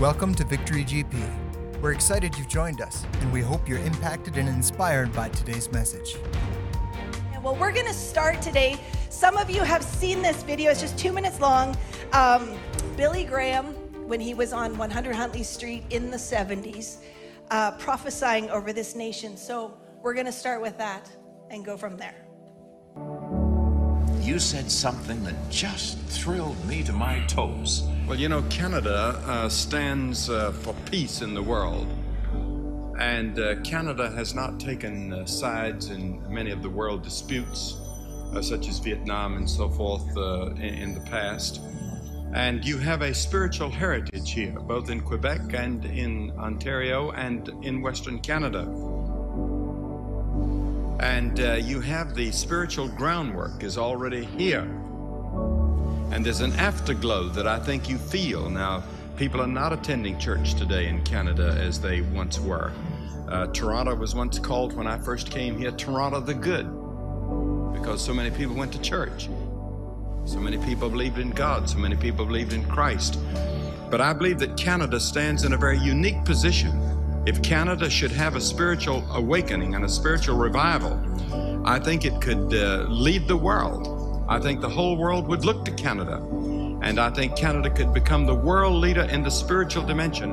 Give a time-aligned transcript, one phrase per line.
[0.00, 1.80] Welcome to Victory GP.
[1.80, 6.16] We're excited you've joined us, and we hope you're impacted and inspired by today's message.
[7.44, 8.76] Well, we're going to start today.
[9.08, 11.76] Some of you have seen this video, it's just two minutes long.
[12.12, 12.58] Um,
[12.96, 13.66] Billy Graham,
[14.08, 16.96] when he was on 100 Huntley Street in the 70s,
[17.52, 19.36] uh, prophesying over this nation.
[19.36, 21.08] So we're going to start with that
[21.50, 22.26] and go from there.
[24.20, 27.86] You said something that just thrilled me to my toes.
[28.06, 31.88] Well, you know, Canada uh, stands uh, for peace in the world.
[33.00, 37.78] And uh, Canada has not taken uh, sides in many of the world disputes,
[38.34, 41.62] uh, such as Vietnam and so forth, uh, in, in, the past.
[42.34, 47.80] And you have a spiritual heritage here, both in Quebec and in Ontario and in
[47.80, 48.64] Western Canada.
[51.00, 54.83] And you have the spiritual groundwork is already here
[56.14, 58.48] and there's an afterglow that I think you feel.
[58.48, 58.84] Now,
[59.16, 62.70] people are not attending church today in Canada as they once were.
[63.28, 66.66] Uh, Toronto was once called, when I first came here, Toronto the Good,
[67.74, 69.28] because so many people went to church.
[70.24, 73.18] So many people believed in God, so many people believed in Christ.
[73.90, 76.80] But I believe that Canada stands in a very unique position.
[77.26, 80.94] If Canada should have a spiritual awakening and a spiritual revival,
[81.66, 85.66] I think it could uh, lead the world I think the whole world would look
[85.66, 86.16] to Canada.
[86.82, 90.32] And I think Canada could become the world leader in the spiritual dimension.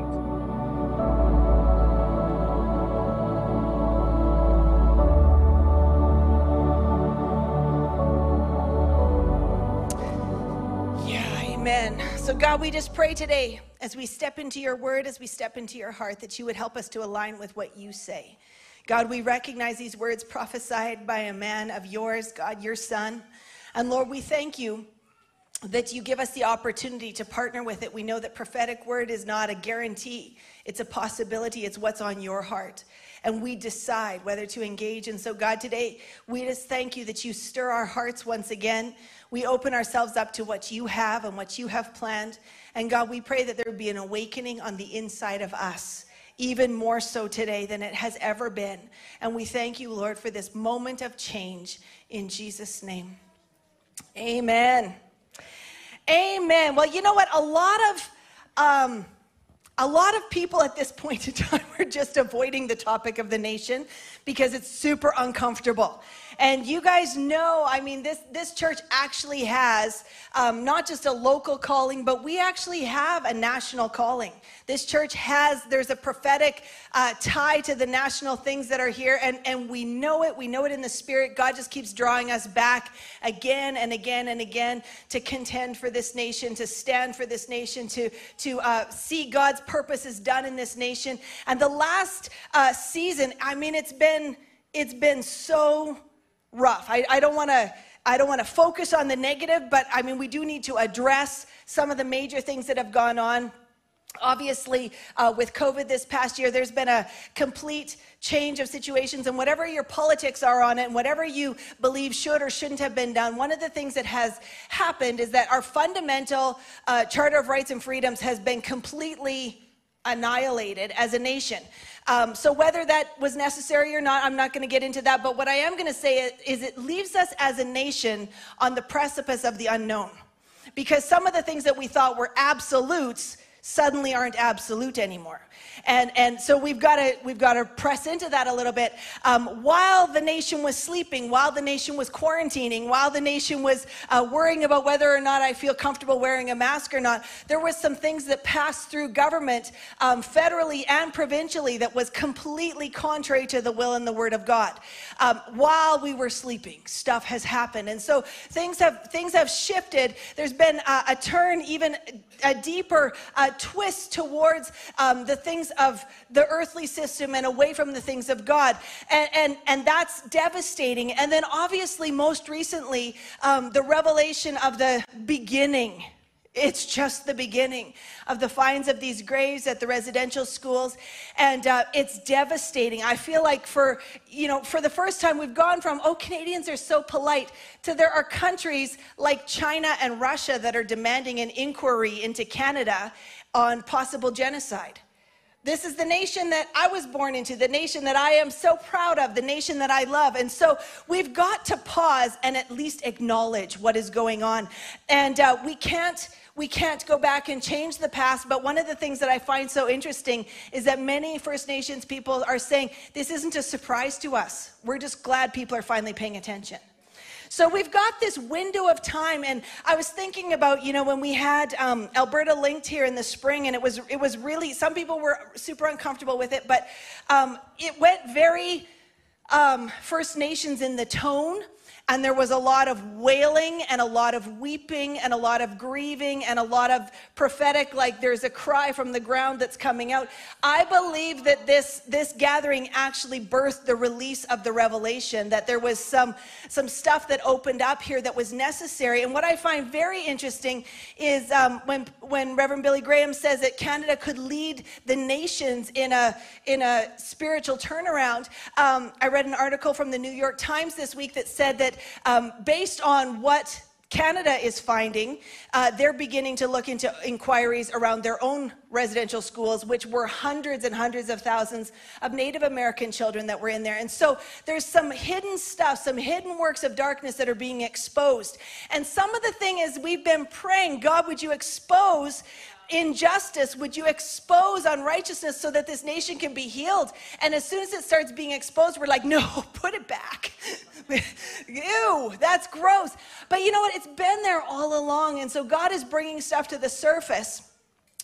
[11.05, 12.01] Yeah, amen.
[12.15, 15.57] So, God, we just pray today as we step into your word, as we step
[15.57, 18.37] into your heart, that you would help us to align with what you say.
[18.87, 23.21] God, we recognize these words prophesied by a man of yours, God, your son.
[23.75, 24.85] And Lord, we thank you
[25.63, 27.93] that you give us the opportunity to partner with it.
[27.93, 32.21] We know that prophetic word is not a guarantee, it's a possibility, it's what's on
[32.21, 32.83] your heart.
[33.23, 35.07] And we decide whether to engage.
[35.07, 38.95] And so, God, today we just thank you that you stir our hearts once again.
[39.29, 42.39] We open ourselves up to what you have and what you have planned.
[42.73, 46.05] And God, we pray that there would be an awakening on the inside of us
[46.39, 48.79] even more so today than it has ever been.
[49.21, 51.79] And we thank you, Lord, for this moment of change
[52.09, 53.15] in Jesus' name.
[54.17, 54.95] Amen.
[56.09, 56.75] Amen.
[56.75, 57.27] Well, you know what?
[57.33, 58.09] A lot of
[58.57, 59.05] um,
[59.77, 63.29] a lot of people at this point in time are just avoiding the topic of
[63.29, 63.85] the nation
[64.25, 66.01] because it's super uncomfortable.
[66.39, 71.11] And you guys know, I mean, this, this church actually has um, not just a
[71.11, 74.31] local calling, but we actually have a national calling.
[74.65, 79.19] This church has, there's a prophetic uh, tie to the national things that are here,
[79.21, 80.35] and, and we know it.
[80.35, 81.35] We know it in the spirit.
[81.35, 82.93] God just keeps drawing us back
[83.23, 87.87] again and again and again to contend for this nation, to stand for this nation,
[87.89, 91.19] to, to uh, see God's purposes done in this nation.
[91.47, 94.35] And the last uh, season, I mean, it's been,
[94.73, 95.97] it's been so
[96.51, 96.85] rough.
[96.89, 97.73] I, I don't want to.
[98.03, 100.77] I don't want to focus on the negative, but I mean, we do need to
[100.77, 103.51] address some of the major things that have gone on.
[104.19, 109.37] Obviously, uh, with COVID this past year, there's been a complete change of situations, and
[109.37, 113.13] whatever your politics are on it, and whatever you believe should or shouldn't have been
[113.13, 117.47] done, one of the things that has happened is that our fundamental uh, Charter of
[117.47, 119.61] Rights and Freedoms has been completely
[120.05, 121.59] annihilated as a nation.
[122.07, 125.23] Um, so, whether that was necessary or not, I'm not going to get into that.
[125.23, 128.27] But what I am going to say is it leaves us as a nation
[128.59, 130.09] on the precipice of the unknown.
[130.75, 135.41] Because some of the things that we thought were absolutes suddenly aren't absolute anymore.
[135.85, 138.93] And, and so we've got to we've got to press into that a little bit.
[139.23, 143.87] Um, while the nation was sleeping, while the nation was quarantining, while the nation was
[144.09, 147.59] uh, worrying about whether or not I feel comfortable wearing a mask or not, there
[147.59, 153.47] was some things that passed through government, um, federally and provincially, that was completely contrary
[153.47, 154.73] to the will and the word of God.
[155.19, 160.15] Um, while we were sleeping, stuff has happened, and so things have things have shifted.
[160.35, 161.97] There's been a, a turn, even
[162.43, 167.91] a deeper uh, twist towards um, the things of the earthly system and away from
[167.91, 168.77] the things of God.
[169.09, 171.11] And, and, and that's devastating.
[171.11, 176.03] And then, obviously, most recently, um, the revelation of the beginning.
[176.53, 177.93] It's just the beginning
[178.27, 180.97] of the finds of these graves at the residential schools,
[181.37, 183.01] and uh, it's devastating.
[183.03, 186.67] I feel like for you know, for the first time, we've gone from oh, Canadians
[186.67, 187.53] are so polite
[187.83, 193.13] to there are countries like China and Russia that are demanding an inquiry into Canada
[193.53, 194.99] on possible genocide
[195.63, 198.77] This is the nation that I was born into, the nation that I am so
[198.77, 200.35] proud of, the nation that I love.
[200.35, 200.77] And so
[201.07, 204.67] we've got to pause and at least acknowledge what is going on.
[205.07, 206.29] And uh, we can't.
[206.53, 209.39] We can't go back and change the past, but one of the things that I
[209.39, 214.17] find so interesting is that many First Nations people are saying this isn't a surprise
[214.19, 214.73] to us.
[214.83, 216.79] We're just glad people are finally paying attention.
[217.51, 221.19] So we've got this window of time, and I was thinking about, you know, when
[221.19, 224.71] we had um, Alberta linked here in the spring, and it was it was really
[224.71, 226.87] some people were super uncomfortable with it, but
[227.29, 228.87] um, it went very
[229.49, 231.63] um, First Nations in the tone
[232.09, 235.61] and there was a lot of wailing and a lot of weeping and a lot
[235.61, 239.77] of grieving and a lot of prophetic like there's a cry from the ground that's
[239.77, 240.27] coming out.
[240.63, 245.79] I believe that this this gathering actually birthed the release of the revelation that there
[245.79, 246.35] was some
[246.67, 249.23] some stuff that opened up here that was necessary.
[249.23, 250.83] And what i find very interesting
[251.17, 256.11] is um, when when reverend billy graham says that canada could lead the nations in
[256.11, 260.95] a in a spiritual turnaround um, i read an article from the new york times
[260.95, 261.90] this week that said that
[262.25, 265.37] um, based on what Canada is finding,
[265.73, 270.83] uh, they're beginning to look into inquiries around their own residential schools, which were hundreds
[270.83, 273.97] and hundreds of thousands of Native American children that were in there.
[273.97, 278.57] And so there's some hidden stuff, some hidden works of darkness that are being exposed.
[278.89, 282.43] And some of the thing is, we've been praying, God, would you expose
[282.91, 287.11] injustice would you expose unrighteousness so that this nation can be healed?
[287.41, 289.41] And as soon as it starts being exposed we're like no
[289.73, 290.51] put it back.
[291.67, 293.11] Ew that's gross.
[293.49, 293.95] But you know what?
[293.95, 297.70] It's been there all along and so god is bringing stuff to the surface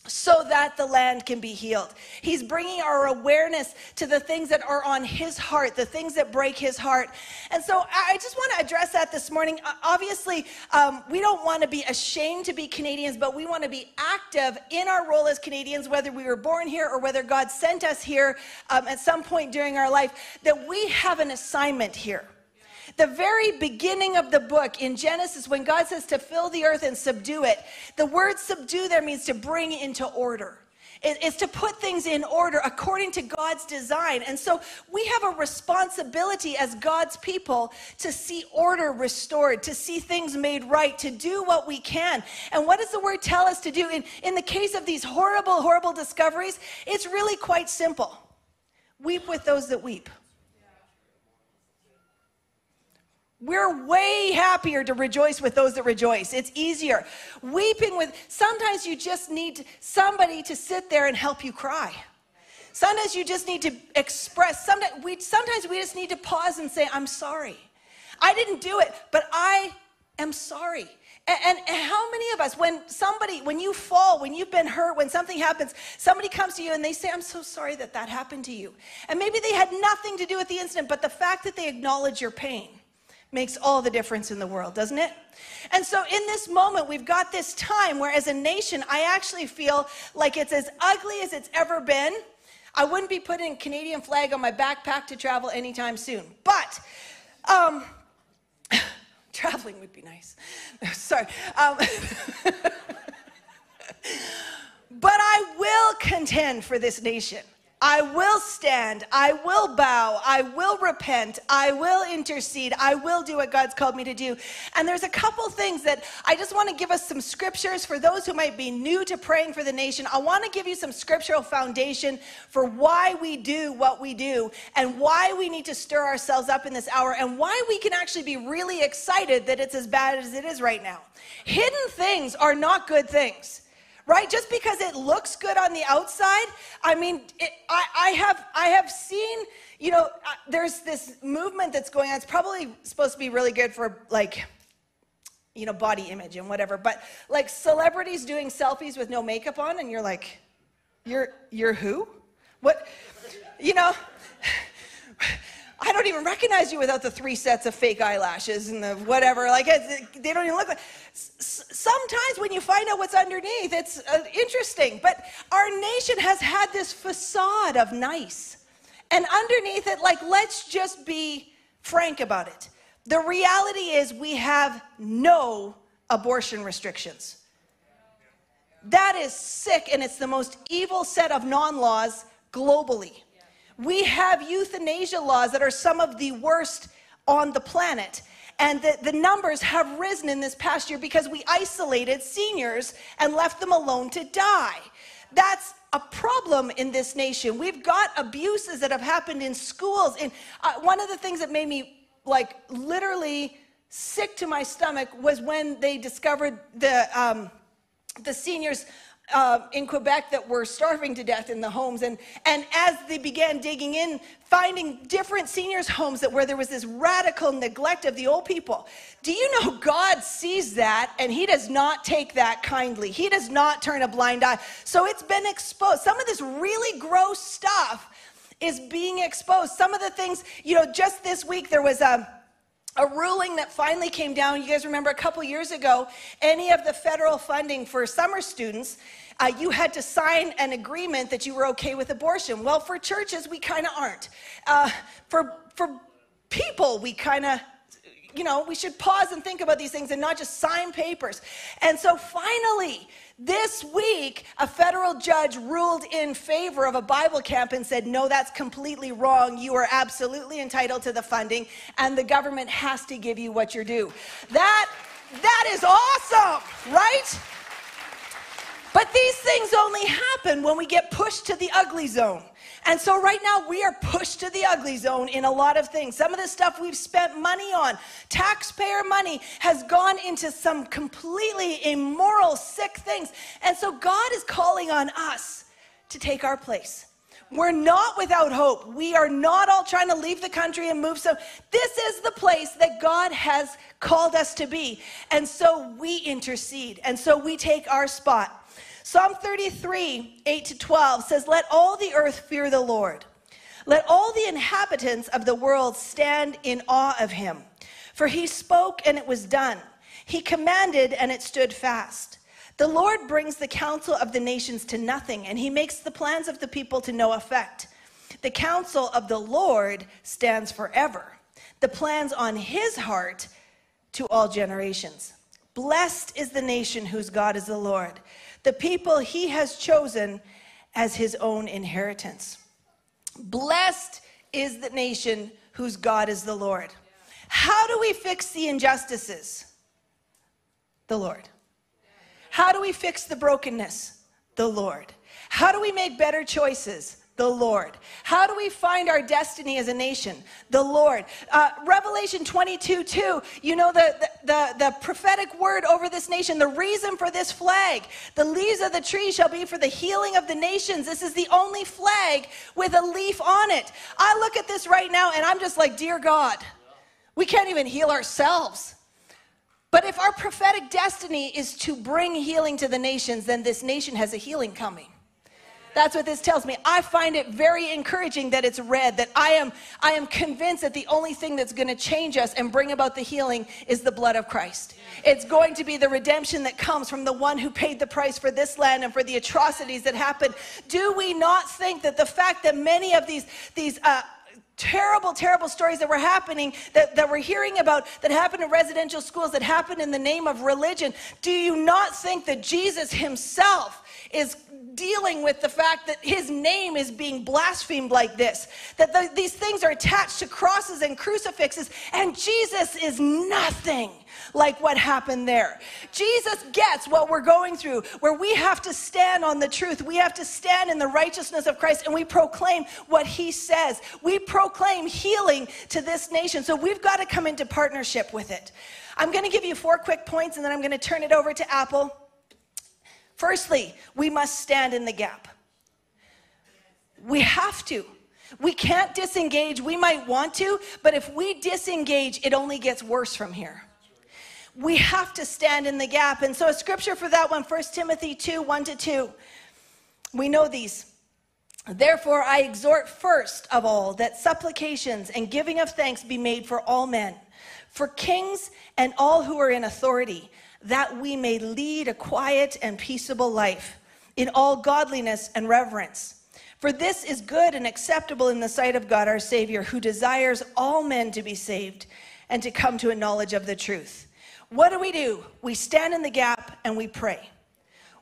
[0.07, 1.93] so that the land can be healed.
[2.21, 6.31] He's bringing our awareness to the things that are on his heart, the things that
[6.31, 7.09] break his heart.
[7.51, 9.59] And so I just want to address that this morning.
[9.83, 13.69] Obviously, um, we don't want to be ashamed to be Canadians, but we want to
[13.69, 17.51] be active in our role as Canadians, whether we were born here or whether God
[17.51, 18.37] sent us here
[18.69, 22.25] um, at some point during our life, that we have an assignment here.
[22.97, 26.81] The very beginning of the book in Genesis, when God says to fill the earth
[26.83, 27.59] and subdue it,
[27.95, 30.57] the word subdue there means to bring into order.
[31.03, 34.23] It's to put things in order according to God's design.
[34.23, 34.59] And so
[34.91, 40.63] we have a responsibility as God's people to see order restored, to see things made
[40.63, 42.23] right, to do what we can.
[42.51, 43.87] And what does the word tell us to do?
[43.89, 48.17] In, in the case of these horrible, horrible discoveries, it's really quite simple
[48.99, 50.09] weep with those that weep.
[53.39, 56.33] We're way happier to rejoice with those that rejoice.
[56.33, 57.05] It's easier.
[57.43, 61.93] Weeping with, sometimes you just need somebody to sit there and help you cry.
[62.73, 66.69] Sometimes you just need to express, sometimes we, sometimes we just need to pause and
[66.69, 67.57] say, I'm sorry.
[68.21, 69.71] I didn't do it, but I
[70.17, 70.87] am sorry.
[71.27, 75.09] And, how many of us, when somebody, when you fall, when you've been hurt, when
[75.09, 78.45] something happens, somebody comes to you and they say, I'm so sorry that that happened
[78.45, 78.73] to you.
[79.09, 81.67] And maybe they had nothing to do with the incident, but the fact that they
[81.67, 82.69] acknowledge your pain
[83.31, 85.11] makes all the difference in the world, doesn't it?
[85.71, 89.45] And so, in this moment, we've got this time where, as a nation, I actually
[89.45, 92.13] feel like it's as ugly as it's ever been.
[92.75, 96.23] I wouldn't be putting a Canadian flag on my backpack to travel anytime soon.
[96.43, 96.79] But,
[97.49, 97.83] um,
[99.33, 100.35] traveling would be nice.
[100.93, 101.25] Sorry.
[101.57, 101.77] Um,
[104.91, 107.43] but I will contend for this nation.
[107.79, 113.35] I will stand, I will bow, I will repent, I will intercede, I will do
[113.35, 114.35] what God's called me to do.
[114.75, 117.99] And there's a couple things that I just want to give us some scriptures for
[117.99, 120.07] those who might be new to praying for the nation.
[120.11, 122.17] I want to give you some scriptural foundation
[122.49, 126.65] for why we do what we do and why we need to stir ourselves up
[126.65, 130.17] in this hour and why we can actually be really excited that it's as bad
[130.17, 131.01] as it is right now.
[131.45, 133.61] Hidden things are not good things
[134.07, 134.29] right?
[134.29, 136.45] Just because it looks good on the outside,
[136.81, 139.39] I mean, it, I, I, have I have seen,
[139.79, 142.15] you know, uh, there's this movement that's going on.
[142.15, 144.45] It's probably supposed to be really good for like,
[145.53, 146.77] you know, body image and whatever.
[146.77, 150.39] But like celebrities doing selfies with no makeup on, and you're like,
[151.05, 152.07] you're you're who?
[152.61, 152.87] What?
[153.59, 153.93] You know.
[155.79, 159.47] I don't even recognize you without the three sets of fake eyelashes and the whatever.
[159.47, 160.79] Like, they don't even look like.
[161.13, 164.99] Sometimes when you find out what's underneath, it's uh, interesting.
[165.03, 168.57] But our nation has had this facade of nice.
[169.11, 172.69] And underneath it, like, let's just be frank about it.
[173.05, 175.75] The reality is, we have no
[176.09, 177.37] abortion restrictions.
[178.83, 183.21] That is sick, and it's the most evil set of non laws globally.
[183.77, 186.89] We have euthanasia laws that are some of the worst
[187.27, 188.21] on the planet.
[188.59, 193.33] And the, the numbers have risen in this past year because we isolated seniors and
[193.33, 194.79] left them alone to die.
[195.31, 197.59] That's a problem in this nation.
[197.59, 200.15] We've got abuses that have happened in schools.
[200.19, 200.31] And
[200.63, 203.57] uh, one of the things that made me like literally
[203.89, 207.49] sick to my stomach was when they discovered the um,
[208.23, 208.85] the seniors
[209.33, 212.01] uh, in Quebec that were starving to death in the homes.
[212.01, 216.69] And, and as they began digging in, finding different seniors' homes that where there was
[216.69, 218.87] this radical neglect of the old people.
[219.23, 223.11] Do you know God sees that and He does not take that kindly?
[223.11, 224.59] He does not turn a blind eye.
[224.85, 226.01] So it's been exposed.
[226.01, 228.09] Some of this really gross stuff
[228.61, 229.73] is being exposed.
[229.73, 232.36] Some of the things, you know, just this week there was a
[232.97, 234.61] a ruling that finally came down.
[234.61, 236.07] You guys remember a couple years ago,
[236.41, 238.97] any of the federal funding for summer students,
[239.39, 242.63] uh, you had to sign an agreement that you were okay with abortion.
[242.63, 244.29] Well, for churches, we kind of aren't.
[244.65, 244.89] Uh,
[245.29, 245.99] for for
[246.49, 247.59] people, we kind of
[248.37, 251.41] you know, we should pause and think about these things and not just sign papers.
[251.81, 253.07] And so finally,
[253.39, 258.27] this week, a federal judge ruled in favor of a Bible camp and said, no,
[258.27, 259.57] that's completely wrong.
[259.57, 261.67] You are absolutely entitled to the funding,
[261.97, 264.11] and the government has to give you what you're due.
[264.49, 264.89] That,
[265.41, 267.39] that is awesome, right?
[268.93, 272.41] But these things only happen when we get pushed to the ugly zone.
[272.87, 275.89] And so right now we are pushed to the ugly zone in a lot of
[275.89, 276.15] things.
[276.15, 277.97] Some of the stuff we've spent money on,
[278.29, 283.33] taxpayer money, has gone into some completely immoral, sick things.
[283.61, 285.65] And so God is calling on us
[286.09, 287.07] to take our place.
[287.51, 288.87] We're not without hope.
[288.93, 291.17] We are not all trying to leave the country and move.
[291.17, 291.33] So,
[291.71, 295.01] this is the place that God has called us to be.
[295.31, 296.99] And so we intercede.
[297.05, 298.66] And so we take our spot.
[299.09, 303.23] Psalm 33, 8 to 12 says, Let all the earth fear the Lord.
[303.85, 307.59] Let all the inhabitants of the world stand in awe of him.
[308.13, 309.77] For he spoke and it was done.
[310.25, 312.39] He commanded and it stood fast.
[312.75, 316.49] The Lord brings the counsel of the nations to nothing, and he makes the plans
[316.49, 317.87] of the people to no effect.
[318.41, 321.37] The counsel of the Lord stands forever,
[321.79, 323.47] the plans on his heart
[324.11, 325.31] to all generations.
[325.75, 328.19] Blessed is the nation whose God is the Lord
[328.67, 330.41] the people he has chosen
[330.93, 332.57] as his own inheritance.
[333.39, 334.19] Blessed
[334.51, 336.89] is the nation whose God is the Lord.
[337.47, 339.67] How do we fix the injustices?
[341.07, 341.47] The Lord.
[342.49, 344.23] How do we fix the brokenness?
[344.57, 345.13] The Lord.
[345.47, 347.16] How do we make better choices?
[347.37, 347.97] The Lord.
[348.23, 350.35] How do we find our destiny as a nation?
[350.71, 351.23] The Lord.
[351.51, 356.57] Uh, Revelation 22 2, you know the, the, the, the prophetic word over this nation,
[356.57, 358.03] the reason for this flag.
[358.35, 361.05] The leaves of the tree shall be for the healing of the nations.
[361.05, 363.91] This is the only flag with a leaf on it.
[364.17, 366.57] I look at this right now and I'm just like, Dear God,
[367.35, 368.95] we can't even heal ourselves.
[369.91, 374.15] But if our prophetic destiny is to bring healing to the nations, then this nation
[374.15, 375.07] has a healing coming.
[375.93, 376.77] That's what this tells me.
[376.85, 380.93] I find it very encouraging that it's red, that I am, I am convinced that
[380.93, 384.11] the only thing that's going to change us and bring about the healing is the
[384.11, 384.95] blood of Christ.
[385.25, 388.37] It's going to be the redemption that comes from the one who paid the price
[388.37, 390.53] for this land and for the atrocities that happened.
[390.87, 394.21] Do we not think that the fact that many of these, these, uh,
[394.77, 399.21] terrible, terrible stories that were happening, that, that we're hearing about, that happened in residential
[399.21, 401.13] schools, that happened in the name of religion.
[401.41, 404.55] Do you not think that Jesus himself is
[404.97, 409.53] dealing with the fact that his name is being blasphemed like this, that the, these
[409.53, 414.11] things are attached to crosses and crucifixes, and Jesus is nothing
[414.53, 415.79] like what happened there.
[416.11, 420.01] Jesus gets what we're going through, where we have to stand on the truth.
[420.01, 424.01] We have to stand in the righteousness of Christ and we proclaim what he says.
[424.21, 426.63] We proclaim healing to this nation.
[426.63, 428.71] So we've got to come into partnership with it.
[429.17, 431.31] I'm going to give you four quick points and then I'm going to turn it
[431.31, 432.15] over to Apple.
[433.37, 435.47] Firstly, we must stand in the gap.
[437.23, 438.03] We have to.
[438.59, 439.79] We can't disengage.
[439.79, 443.83] We might want to, but if we disengage, it only gets worse from here.
[444.75, 446.41] We have to stand in the gap.
[446.41, 449.29] And so, a scripture for that one, 1 Timothy 2 1 to 2.
[450.33, 451.13] We know these.
[451.89, 456.81] Therefore, I exhort first of all that supplications and giving of thanks be made for
[456.81, 457.35] all men,
[457.89, 460.49] for kings and all who are in authority
[460.83, 463.97] that we may lead a quiet and peaceable life
[464.35, 466.35] in all godliness and reverence.
[466.79, 470.63] For this is good and acceptable in the sight of God our Savior, who desires
[470.75, 472.05] all men to be saved
[472.49, 474.27] and to come to a knowledge of the truth.
[474.69, 475.43] What do we do?
[475.61, 477.49] We stand in the gap and we pray.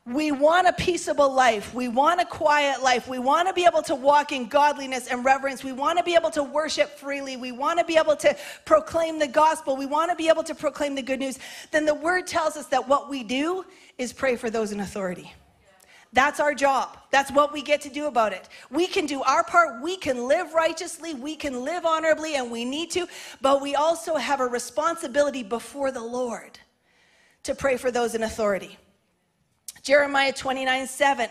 [0.08, 1.74] We want a peaceable life.
[1.74, 3.08] We want a quiet life.
[3.08, 5.64] We want to be able to walk in godliness and reverence.
[5.64, 7.38] We want to be able to worship freely.
[7.38, 9.76] We want to be able to proclaim the gospel.
[9.76, 11.40] We want to be able to proclaim the good news.
[11.72, 13.66] Then the word tells us that what we do
[13.98, 15.34] is pray for those in authority.
[16.14, 16.98] That's our job.
[17.10, 18.48] That's what we get to do about it.
[18.70, 19.82] We can do our part.
[19.82, 21.16] We can live righteously.
[21.16, 23.08] We can live honorably, and we need to.
[23.42, 26.60] But we also have a responsibility before the Lord
[27.42, 28.78] to pray for those in authority.
[29.86, 31.30] Jeremiah 29 7.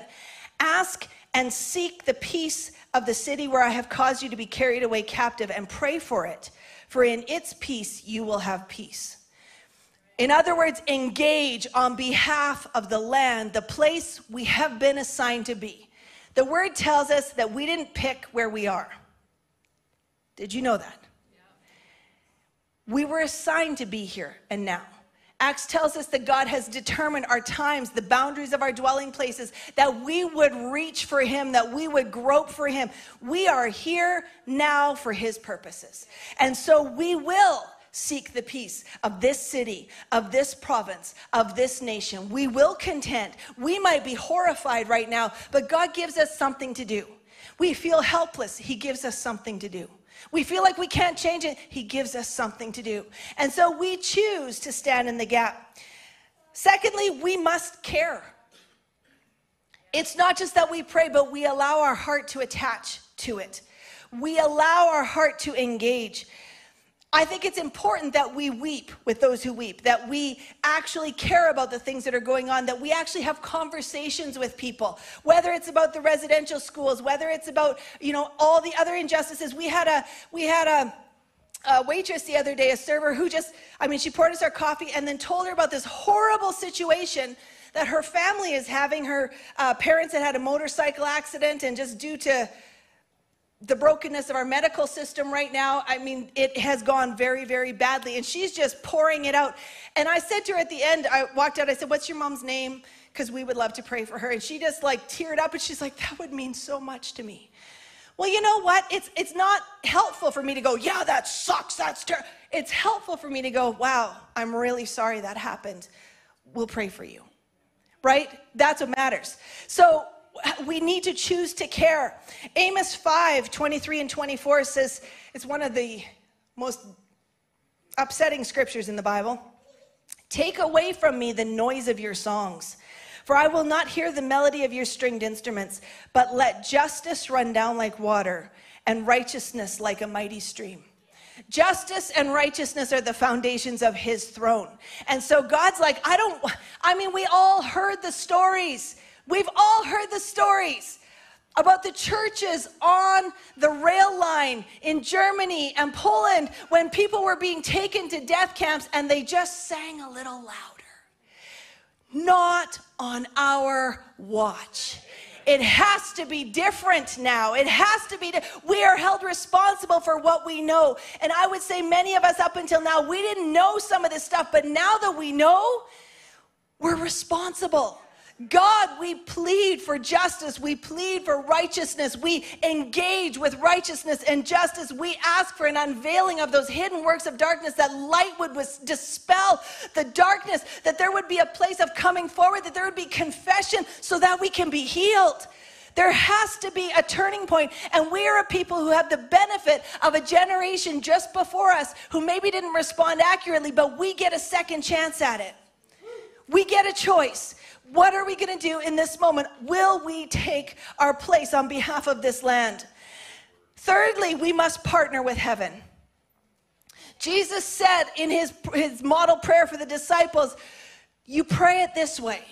[0.61, 4.47] Ask and seek the peace of the city where I have caused you to be
[4.47, 6.51] carried away captive, and pray for it,
[6.89, 9.17] for in its peace you will have peace.
[10.19, 15.47] In other words, engage on behalf of the land, the place we have been assigned
[15.47, 15.89] to be.
[16.35, 18.91] The word tells us that we didn't pick where we are.
[20.37, 21.01] Did you know that?
[22.87, 24.83] We were assigned to be here and now.
[25.45, 29.53] Acts tells us that God has determined our times, the boundaries of our dwelling places,
[29.75, 32.89] that we would reach for Him, that we would grope for Him.
[33.21, 36.07] We are here now for His purposes.
[36.41, 41.83] And so we will seek the peace of this city, of this province, of this
[41.83, 42.31] nation.
[42.31, 43.35] We will contend.
[43.59, 47.07] We might be horrified right now, but God gives us something to do.
[47.59, 48.57] We feel helpless.
[48.57, 49.91] He gives us something to do.
[50.33, 51.59] We feel like we can't change it.
[51.69, 53.07] He gives us something to do.
[53.37, 55.77] And so we choose to stand in the gap.
[56.53, 58.23] Secondly, we must care.
[59.93, 63.63] It's not just that we pray, but we allow our heart to attach to it.
[64.13, 66.27] We allow our heart to engage.
[67.17, 71.49] I think it's important that we weep with those who weep, that we actually care
[71.49, 75.53] about the things that are going on, that we actually have conversations with people, whether
[75.53, 79.55] it's about the residential schools, whether it's about, you know, all the other injustices.
[79.55, 80.93] We had a, we had a,
[81.71, 84.51] a waitress the other day, a server who just, I mean, she poured us our
[84.51, 87.37] coffee and then told her about this horrible situation
[87.75, 89.05] that her family is having.
[89.05, 92.49] Her uh, parents had had a motorcycle accident, and just due to
[93.61, 97.73] the brokenness of our medical system right now, I mean, it has gone very, very
[97.73, 98.17] badly.
[98.17, 99.57] And she's just pouring it out.
[99.97, 102.19] And I said to her at the end, I walked out, I said, What's your
[102.19, 102.83] mom's name?
[103.13, 104.31] Because we would love to pray for her.
[104.31, 107.23] And she just like teared up and she's like, That would mean so much to
[107.23, 107.51] me.
[108.17, 108.85] Well, you know what?
[108.91, 111.77] It's, it's not helpful for me to go, Yeah, that sucks.
[111.77, 112.29] That's terrible.
[112.53, 115.89] It's helpful for me to go, Wow, I'm really sorry that happened.
[116.53, 117.23] We'll pray for you.
[118.03, 118.29] Right?
[118.55, 119.39] That's what matters.
[119.67, 120.05] So
[120.67, 122.19] we need to choose to care.
[122.57, 125.03] Amos 5 23 and 24 says
[125.35, 126.03] it's one of the
[126.57, 126.81] most
[127.99, 129.41] upsetting scriptures in the Bible.
[130.29, 132.77] Take away from me the noise of your songs,
[133.25, 135.81] for I will not hear the melody of your stringed instruments,
[136.13, 138.51] but let justice run down like water
[138.87, 140.83] and righteousness like a mighty stream.
[141.49, 144.69] Justice and righteousness are the foundations of his throne.
[145.09, 146.43] And so God's like, I don't,
[146.83, 148.97] I mean, we all heard the stories.
[149.27, 150.99] We've all heard the stories
[151.57, 157.63] about the churches on the rail line in Germany and Poland when people were being
[157.63, 160.51] taken to death camps and they just sang a little louder.
[162.13, 165.01] Not on our watch.
[165.47, 167.55] It has to be different now.
[167.55, 168.31] It has to be.
[168.31, 170.97] Di- we are held responsible for what we know.
[171.21, 174.11] And I would say many of us up until now, we didn't know some of
[174.11, 175.83] this stuff, but now that we know,
[176.79, 178.01] we're responsible.
[178.49, 180.59] God, we plead for justice.
[180.59, 182.17] We plead for righteousness.
[182.17, 184.91] We engage with righteousness and justice.
[184.91, 189.63] We ask for an unveiling of those hidden works of darkness, that light would dispel
[189.95, 193.07] the darkness, that there would be a place of coming forward, that there would be
[193.07, 195.47] confession so that we can be healed.
[195.95, 199.17] There has to be a turning point, and we are a people who have the
[199.17, 204.33] benefit of a generation just before us who maybe didn't respond accurately, but we get
[204.33, 205.55] a second chance at it.
[206.49, 207.55] We get a choice.
[207.95, 209.47] What are we going to do in this moment?
[209.63, 212.85] Will we take our place on behalf of this land?
[213.77, 215.73] Thirdly, we must partner with heaven.
[217.21, 220.57] Jesus said in his, his model prayer for the disciples,
[221.25, 222.43] You pray it this way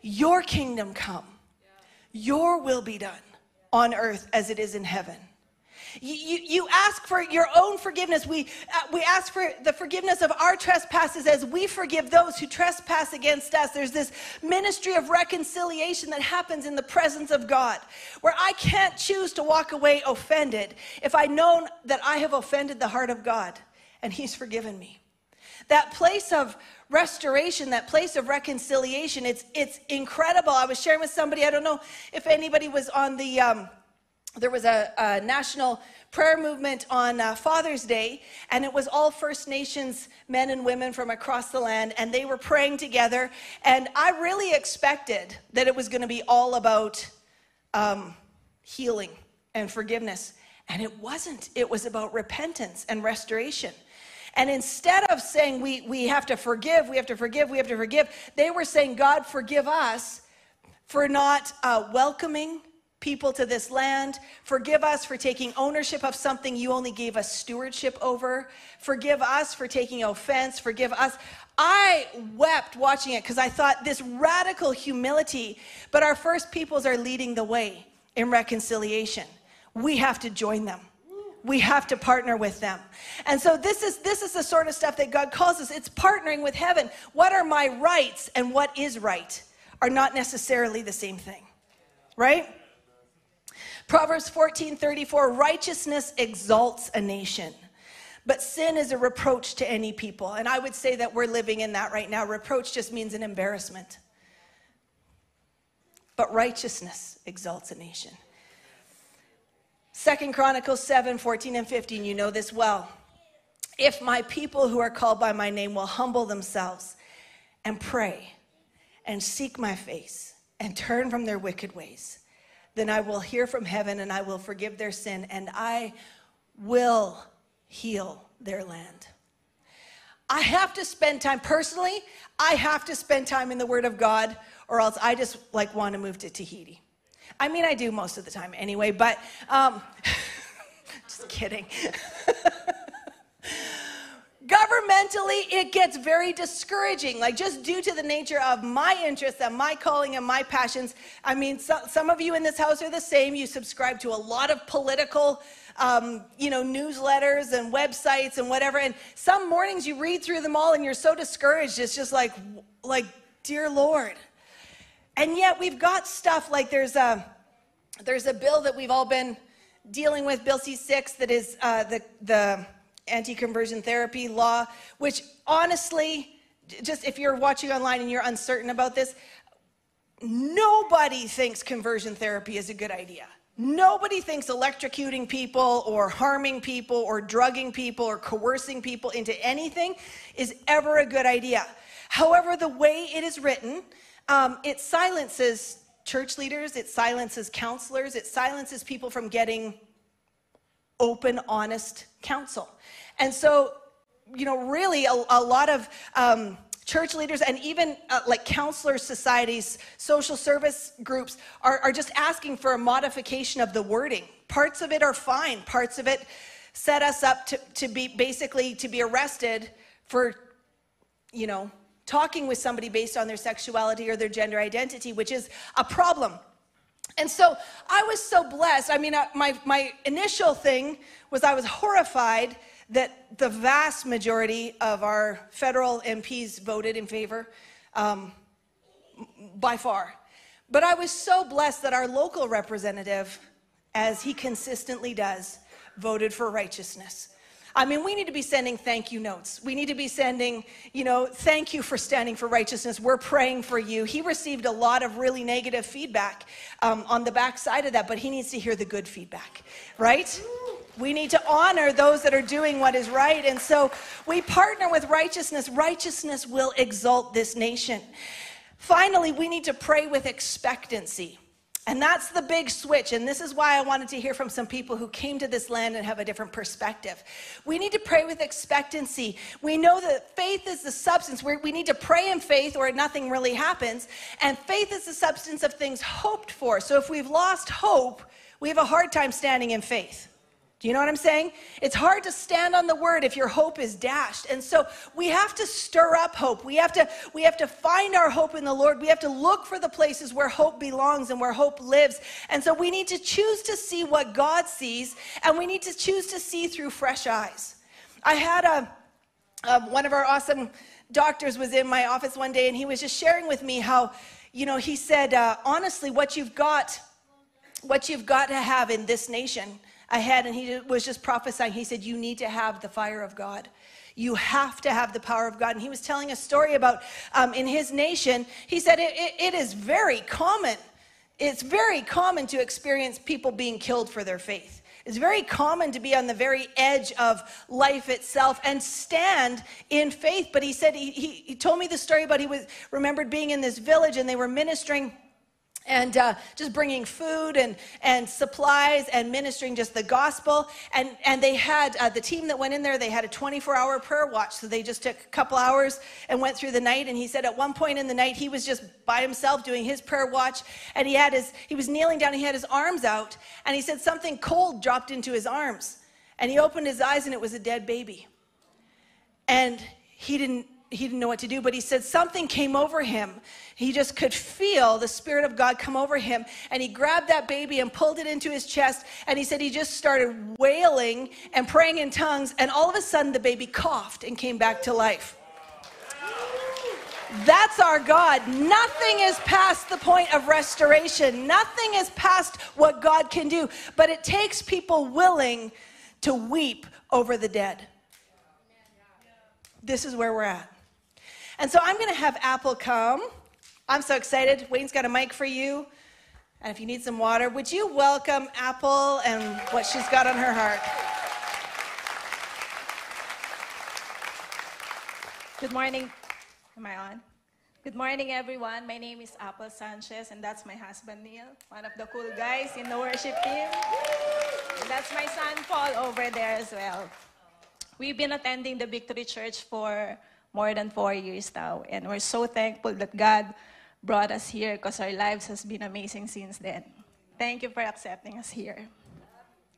[0.00, 1.26] Your kingdom come,
[2.12, 3.24] your will be done
[3.72, 5.16] on earth as it is in heaven.
[6.00, 8.26] You, you, ask for your own forgiveness.
[8.26, 12.46] We, uh, we ask for the forgiveness of our trespasses as we forgive those who
[12.46, 13.70] trespass against us.
[13.70, 17.78] There's this ministry of reconciliation that happens in the presence of God,
[18.22, 22.80] where I can't choose to walk away offended if I know that I have offended
[22.80, 23.58] the heart of God
[24.02, 25.00] and He's forgiven me.
[25.68, 26.56] That place of
[26.90, 30.50] restoration, that place of reconciliation, it's, it's incredible.
[30.50, 31.80] I was sharing with somebody, I don't know
[32.12, 33.40] if anybody was on the.
[33.40, 33.68] Um,
[34.36, 39.10] there was a, a national prayer movement on uh, Father's Day, and it was all
[39.10, 43.30] First Nations men and women from across the land, and they were praying together.
[43.64, 47.08] And I really expected that it was going to be all about
[47.74, 48.14] um,
[48.62, 49.10] healing
[49.54, 50.34] and forgiveness.
[50.68, 53.72] And it wasn't, it was about repentance and restoration.
[54.34, 57.68] And instead of saying we, we have to forgive, we have to forgive, we have
[57.68, 60.22] to forgive, they were saying, God, forgive us
[60.86, 62.60] for not uh, welcoming
[63.04, 64.18] people to this land.
[64.44, 68.48] Forgive us for taking ownership of something you only gave us stewardship over.
[68.78, 70.58] Forgive us for taking offense.
[70.58, 71.18] Forgive us.
[71.58, 75.58] I wept watching it because I thought this radical humility,
[75.90, 77.86] but our first peoples are leading the way
[78.16, 79.26] in reconciliation.
[79.74, 80.80] We have to join them.
[81.44, 82.80] We have to partner with them.
[83.26, 85.70] And so this is this is the sort of stuff that God calls us.
[85.70, 86.88] It's partnering with heaven.
[87.12, 89.42] What are my rights and what is right
[89.82, 91.42] are not necessarily the same thing.
[92.16, 92.48] Right?
[93.88, 97.52] Proverbs 14, 34, righteousness exalts a nation.
[98.26, 100.32] But sin is a reproach to any people.
[100.32, 102.24] And I would say that we're living in that right now.
[102.24, 103.98] Reproach just means an embarrassment.
[106.16, 108.12] But righteousness exalts a nation.
[109.92, 112.90] Second Chronicles 7, 14 and 15, you know this well.
[113.78, 116.96] If my people who are called by my name will humble themselves
[117.64, 118.32] and pray
[119.04, 122.20] and seek my face and turn from their wicked ways,
[122.74, 125.92] then I will hear from heaven and I will forgive their sin and I
[126.58, 127.22] will
[127.68, 129.08] heal their land.
[130.28, 131.98] I have to spend time personally,
[132.38, 134.36] I have to spend time in the Word of God,
[134.68, 136.80] or else I just like want to move to Tahiti.
[137.38, 139.82] I mean, I do most of the time anyway, but um,
[141.06, 141.66] just kidding.
[144.46, 147.18] governmentally, it gets very discouraging.
[147.18, 150.94] Like, just due to the nature of my interests and my calling and my passions.
[151.24, 153.34] I mean, so, some of you in this house are the same.
[153.34, 155.42] You subscribe to a lot of political,
[155.78, 158.78] um, you know, newsletters and websites and whatever.
[158.78, 161.78] And some mornings you read through them all and you're so discouraged.
[161.78, 162.32] It's just like,
[162.82, 163.06] like,
[163.42, 164.14] dear Lord.
[165.16, 167.24] And yet we've got stuff like there's a,
[168.04, 169.36] there's a bill that we've all been
[169.90, 172.66] dealing with, Bill C6, that is uh, the, the
[173.06, 174.66] anti conversion therapy law,
[174.98, 176.40] which honestly,
[176.82, 179.14] just if you're watching online and you're uncertain about this,
[180.22, 183.26] nobody thinks conversion therapy is a good idea.
[183.56, 189.94] Nobody thinks electrocuting people or harming people or drugging people or coercing people into anything
[190.34, 191.64] is ever a good idea.
[192.08, 193.84] However, the way it is written,
[194.28, 199.74] um, it silences church leaders, it silences counselors, it silences people from getting
[201.00, 202.68] open, honest counsel.
[203.18, 203.74] And so,
[204.34, 208.98] you know, really a, a lot of um, church leaders and even uh, like counselor
[208.98, 214.24] societies, social service groups are, are just asking for a modification of the wording.
[214.48, 216.26] Parts of it are fine, parts of it
[216.72, 219.70] set us up to, to be basically to be arrested
[220.06, 220.34] for,
[221.32, 221.70] you know,
[222.04, 226.34] talking with somebody based on their sexuality or their gender identity, which is a problem.
[227.16, 227.56] And so
[227.88, 228.90] I was so blessed.
[228.90, 230.98] I mean, uh, my, my initial thing
[231.30, 232.56] was I was horrified
[232.90, 237.50] that the vast majority of our federal MPs voted in favor
[237.94, 238.32] um,
[239.56, 240.14] by far.
[240.70, 243.38] But I was so blessed that our local representative,
[243.94, 245.58] as he consistently does,
[245.98, 247.28] voted for righteousness.
[247.76, 249.60] I mean, we need to be sending thank you notes.
[249.64, 253.00] We need to be sending, you know, thank you for standing for righteousness.
[253.00, 254.04] We're praying for you.
[254.04, 256.48] He received a lot of really negative feedback
[256.82, 259.62] um, on the backside of that, but he needs to hear the good feedback,
[259.98, 260.40] right?
[260.98, 263.44] We need to honor those that are doing what is right.
[263.44, 263.90] And so
[264.24, 265.68] we partner with righteousness.
[265.68, 268.00] Righteousness will exalt this nation.
[268.78, 271.40] Finally, we need to pray with expectancy.
[271.86, 273.12] And that's the big switch.
[273.12, 275.68] And this is why I wanted to hear from some people who came to this
[275.68, 277.22] land and have a different perspective.
[277.66, 279.36] We need to pray with expectancy.
[279.60, 281.42] We know that faith is the substance.
[281.42, 284.08] we we need to pray in faith or nothing really happens.
[284.40, 286.80] And faith is the substance of things hoped for.
[286.80, 288.22] So if we've lost hope,
[288.60, 290.28] we have a hard time standing in faith.
[290.84, 291.52] Do you know what I'm saying?
[291.80, 294.44] It's hard to stand on the word if your hope is dashed.
[294.50, 296.62] And so we have to stir up hope.
[296.62, 299.00] We have to we have to find our hope in the Lord.
[299.00, 302.20] We have to look for the places where hope belongs and where hope lives.
[302.50, 305.94] And so we need to choose to see what God sees and we need to
[305.94, 307.76] choose to see through fresh eyes.
[308.22, 308.92] I had a,
[309.66, 310.68] a one of our awesome
[311.12, 314.12] doctors was in my office one day and he was just sharing with me how
[314.52, 317.00] you know he said uh, honestly what you've got
[317.80, 321.72] what you've got to have in this nation ahead and he was just prophesying.
[321.72, 323.68] He said, You need to have the fire of God.
[324.16, 325.72] You have to have the power of God.
[325.72, 327.02] And he was telling a story about
[327.34, 330.76] um, in his nation, he said, it, it, it is very common.
[331.38, 334.82] It's very common to experience people being killed for their faith.
[335.04, 340.10] It's very common to be on the very edge of life itself and stand in
[340.10, 340.48] faith.
[340.52, 343.50] But he said, he, he, he told me the story about he was remembered being
[343.50, 345.12] in this village and they were ministering
[345.86, 350.68] and uh, just bringing food and, and supplies and ministering just the gospel.
[350.94, 353.76] And, and they had uh, the team that went in there, they had a 24
[353.76, 354.54] hour prayer watch.
[354.54, 357.06] So they just took a couple hours and went through the night.
[357.06, 359.84] And he said at one point in the night, he was just by himself doing
[359.84, 360.62] his prayer watch.
[360.94, 363.36] And he had his, he was kneeling down, he had his arms out.
[363.66, 365.98] And he said something cold dropped into his arms.
[366.38, 368.26] And he opened his eyes and it was a dead baby.
[369.48, 369.82] And
[370.16, 373.40] he didn't he didn't know what to do, but he said something came over him.
[373.76, 376.44] He just could feel the Spirit of God come over him.
[376.70, 379.04] And he grabbed that baby and pulled it into his chest.
[379.26, 382.54] And he said he just started wailing and praying in tongues.
[382.58, 385.36] And all of a sudden, the baby coughed and came back to life.
[387.44, 388.46] That's our God.
[388.46, 391.48] Nothing is past the point of restoration.
[391.48, 393.68] Nothing is past what God can do.
[393.96, 395.72] But it takes people willing
[396.20, 397.88] to weep over the dead.
[399.82, 400.70] This is where we're at.
[401.58, 403.28] And so I'm going to have Apple come.
[403.86, 404.66] I'm so excited.
[404.70, 405.84] Wayne's got a mic for you.
[406.62, 410.36] And if you need some water, would you welcome Apple and what she's got on
[410.36, 410.80] her heart?
[415.60, 416.10] Good morning.
[416.78, 417.20] Am I on?
[417.84, 418.86] Good morning, everyone.
[418.86, 422.70] My name is Apple Sanchez, and that's my husband, Neil, one of the cool guys
[422.78, 423.68] in the worship team.
[424.80, 427.10] And that's my son, Paul, over there as well.
[427.98, 430.16] We've been attending the Victory Church for
[430.54, 431.82] more than four years now.
[431.90, 433.52] And we're so thankful that God
[434.04, 436.84] brought us here because our lives has been amazing since then.
[437.38, 438.86] Thank you for accepting us here.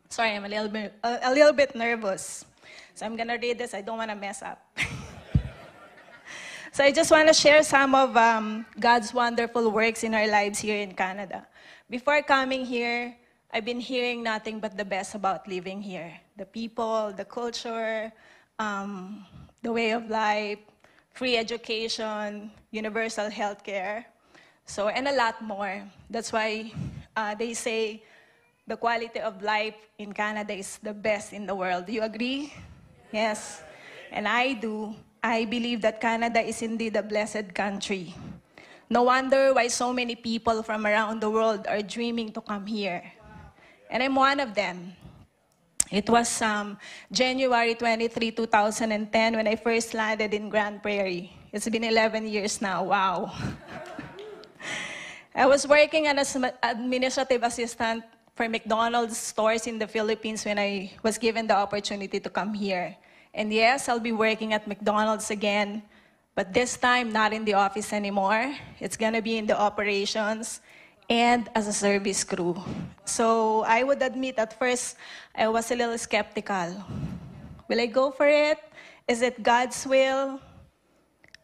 [0.09, 2.45] Sorry, I'm a little bit, a, a little bit nervous.
[2.95, 3.73] So I'm going to read this.
[3.73, 4.61] I don't want to mess up.
[6.73, 10.59] so I just want to share some of um, God's wonderful works in our lives
[10.59, 11.47] here in Canada.
[11.89, 13.17] Before coming here,
[13.53, 16.13] I've been hearing nothing but the best about living here.
[16.37, 18.13] The people, the culture,
[18.59, 19.25] um,
[19.63, 20.59] the way of life,
[21.15, 24.07] free education, universal health care,
[24.67, 25.83] so, and a lot more.
[26.11, 26.73] That's why
[27.17, 28.03] uh, they say
[28.67, 31.87] the quality of life in Canada is the best in the world.
[31.87, 32.53] Do you agree?
[33.13, 33.63] Yes.
[34.11, 34.95] And I do.
[35.23, 38.13] I believe that Canada is indeed a blessed country.
[38.91, 43.03] No wonder why so many people from around the world are dreaming to come here.
[43.91, 44.95] And I'm one of them.
[45.91, 46.79] It was um,
[47.11, 51.31] January 23, 2010, when I first landed in Grande Prairie.
[51.53, 52.83] It's been 11 years now.
[52.83, 53.31] Wow.
[55.37, 60.97] I was working as an administrative assistant for McDonald's stores in the Philippines when I
[61.03, 62.97] was given the opportunity to come here.
[63.35, 65.83] And yes, I'll be working at McDonald's again,
[66.35, 68.57] but this time not in the office anymore.
[68.81, 70.63] It's gonna be in the operations
[71.11, 72.57] and as a service crew.
[73.05, 74.97] So I would admit at first
[75.37, 76.83] I was a little skeptical.
[77.69, 78.57] Will I go for it?
[79.07, 80.41] Is it God's will?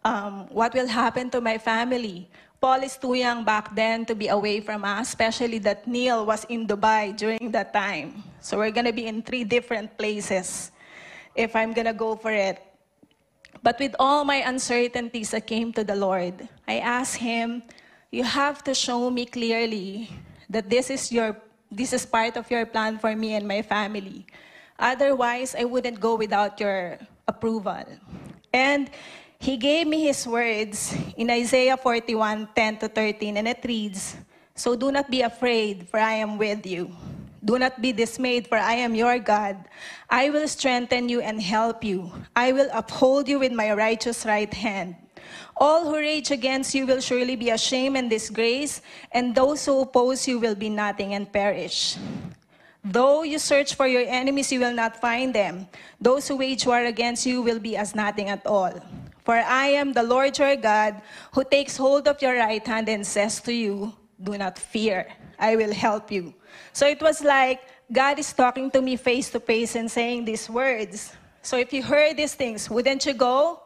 [0.03, 2.31] Um, what will happen to my family?
[2.63, 6.47] Paul is too young back then to be away from us, especially that Neil was
[6.47, 8.23] in Dubai during that time.
[8.39, 10.71] So we're going to be in three different places
[11.35, 12.63] if I'm going to go for it.
[13.67, 16.47] But with all my uncertainties, I came to the Lord.
[16.69, 17.67] I asked Him,
[18.15, 20.07] you have to show me clearly
[20.49, 21.35] that this is your
[21.67, 24.23] this is part of your plan for me and my family.
[24.79, 27.83] Otherwise, I wouldn't go without your approval.
[28.53, 28.91] And
[29.43, 34.15] he gave me his words in Isaiah 41, 10 to 13, and it reads,
[34.55, 36.95] So do not be afraid, for I am with you.
[37.45, 39.59] Do not be dismayed, for I am your God.
[40.09, 42.13] I will strengthen you and help you.
[42.37, 44.95] I will uphold you with my righteous right hand.
[45.57, 50.23] All who rage against you will surely be ashamed and disgraced, and those who oppose
[50.29, 51.99] you will be nothing and perish.
[52.85, 55.67] Though you search for your enemies, you will not find them.
[56.01, 58.79] Those who wage war against you will be as nothing at all.
[59.25, 61.01] For I am the Lord your God,
[61.33, 65.07] who takes hold of your right hand and says to you, Do not fear,
[65.39, 66.35] I will help you.
[66.73, 70.49] So it was like God is talking to me face to face and saying these
[70.51, 71.13] words.
[71.43, 73.61] So if you heard these things, wouldn't you go?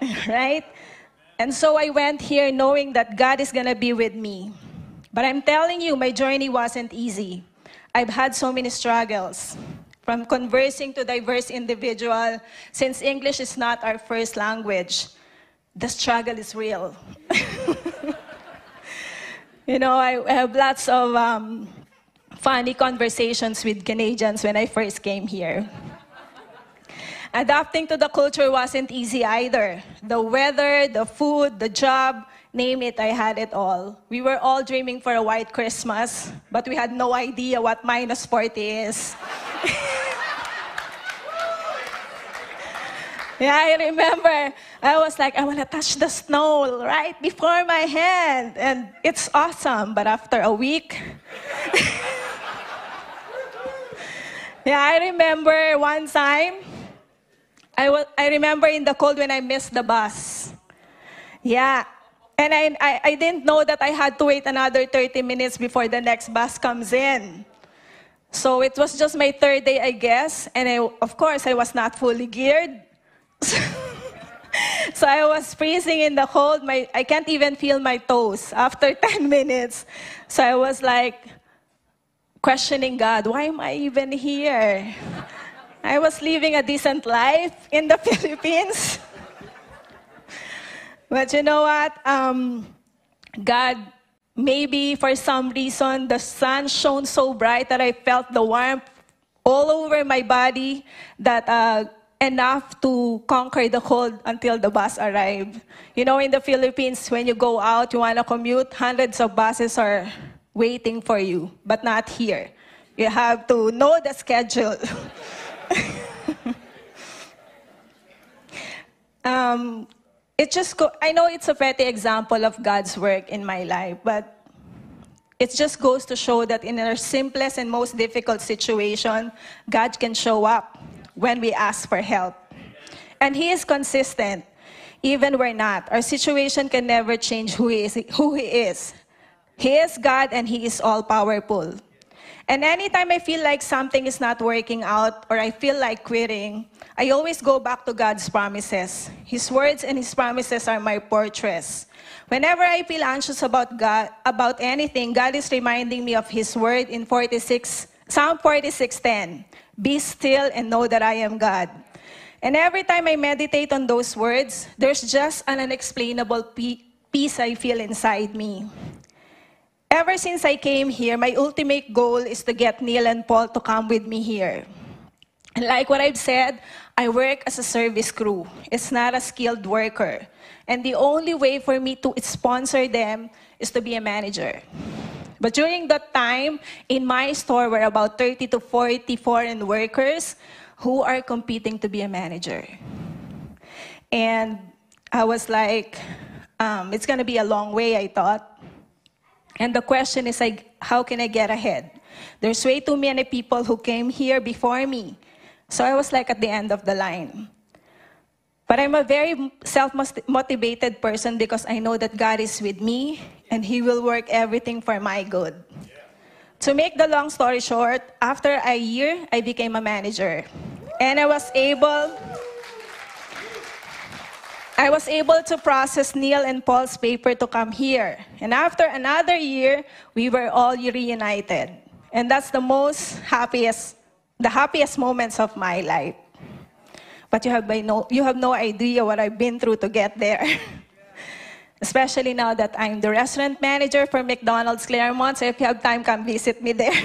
[0.28, 0.64] right?
[1.38, 4.52] And so I went here knowing that God is going to be with me.
[5.12, 7.44] But I'm telling you, my journey wasn't easy.
[7.94, 9.56] I've had so many struggles.
[10.06, 12.38] From conversing to diverse individual,
[12.70, 15.08] since English is not our first language,
[15.74, 16.94] the struggle is real.
[19.66, 21.66] you know, I have lots of um,
[22.38, 25.68] funny conversations with Canadians when I first came here.
[27.34, 29.82] Adapting to the culture wasn't easy either.
[30.04, 33.98] The weather, the food, the job, name it, I had it all.
[34.08, 38.24] We were all dreaming for a white Christmas, but we had no idea what minus
[38.24, 39.16] 40 is.
[43.38, 44.54] Yeah, I remember.
[44.82, 48.56] I was like, I want to touch the snow right before my hand.
[48.56, 49.92] And it's awesome.
[49.92, 50.96] But after a week,
[54.64, 56.64] yeah, I remember one time,
[57.76, 60.54] I, was, I remember in the cold when I missed the bus.
[61.42, 61.84] Yeah.
[62.38, 65.88] And I, I, I didn't know that I had to wait another 30 minutes before
[65.88, 67.44] the next bus comes in.
[68.36, 70.46] So it was just my third day, I guess.
[70.54, 72.82] And I, of course, I was not fully geared.
[74.94, 76.62] so I was freezing in the cold.
[76.62, 79.86] My, I can't even feel my toes after 10 minutes.
[80.28, 81.24] So I was like
[82.42, 84.94] questioning God, why am I even here?
[85.82, 88.98] I was living a decent life in the Philippines.
[91.08, 92.06] but you know what?
[92.06, 92.66] Um,
[93.42, 93.78] God,
[94.36, 98.84] maybe for some reason, the sun shone so bright that I felt the warmth
[99.44, 100.84] all over my body
[101.18, 101.84] that uh,
[102.20, 105.60] enough to conquer the cold until the bus arrived.
[105.94, 109.34] You know, in the Philippines, when you go out, you want to commute, hundreds of
[109.34, 110.06] buses are
[110.52, 112.50] waiting for you, but not here.
[112.96, 114.76] You have to know the schedule.
[119.24, 119.86] um,
[120.38, 123.98] it just go, I know it's a petty example of God's work in my life,
[124.04, 124.36] but
[125.38, 129.32] it just goes to show that in our simplest and most difficult situation,
[129.68, 130.78] God can show up
[131.14, 132.34] when we ask for help.
[133.20, 134.44] And He is consistent,
[135.02, 135.90] even we're not.
[135.90, 137.98] Our situation can never change who He is.
[138.16, 138.92] Who he, is.
[139.56, 141.74] he is God and He is all powerful.
[142.46, 146.70] And anytime I feel like something is not working out or I feel like quitting,
[146.96, 149.10] I always go back to God's promises.
[149.26, 151.86] His words and His promises are my fortress.
[152.28, 156.86] Whenever I feel anxious about God, about anything, God is reminding me of His word
[156.86, 159.42] in 46, Psalm 46:10.
[159.74, 161.68] Be still and know that I am God.
[162.40, 167.80] And every time I meditate on those words, there's just an unexplainable peace I feel
[167.80, 168.70] inside me.
[169.90, 173.60] Ever since I came here, my ultimate goal is to get Neil and Paul to
[173.60, 174.66] come with me here.
[175.54, 176.60] And like what I've said,
[176.98, 178.46] I work as a service crew.
[178.70, 180.26] It's not a skilled worker.
[180.68, 184.60] And the only way for me to sponsor them is to be a manager.
[185.40, 190.36] But during that time, in my store were about 30 to 40 foreign workers
[190.78, 192.66] who are competing to be a manager.
[194.10, 194.58] And
[195.12, 195.96] I was like,
[196.58, 198.60] um, it's going to be a long way, I thought.
[199.58, 201.90] And the question is, like, how can I get ahead?
[202.40, 205.16] There's way too many people who came here before me.
[205.68, 207.48] So I was like at the end of the line.
[208.68, 209.92] But I'm a very self
[210.26, 214.82] motivated person because I know that God is with me and He will work everything
[214.82, 215.54] for my good.
[216.60, 220.44] To make the long story short, after a year, I became a manager.
[221.00, 222.16] And I was able.
[224.76, 228.18] I was able to process Neil and Paul's paper to come here.
[228.40, 231.72] And after another year, we were all reunited.
[232.12, 233.96] And that's the most happiest,
[234.38, 236.14] the happiest moments of my life.
[237.30, 240.44] But you have, no, you have no idea what I've been through to get there.
[241.80, 245.38] Especially now that I'm the restaurant manager for McDonald's Claremont.
[245.38, 246.92] So if you have time, come visit me there.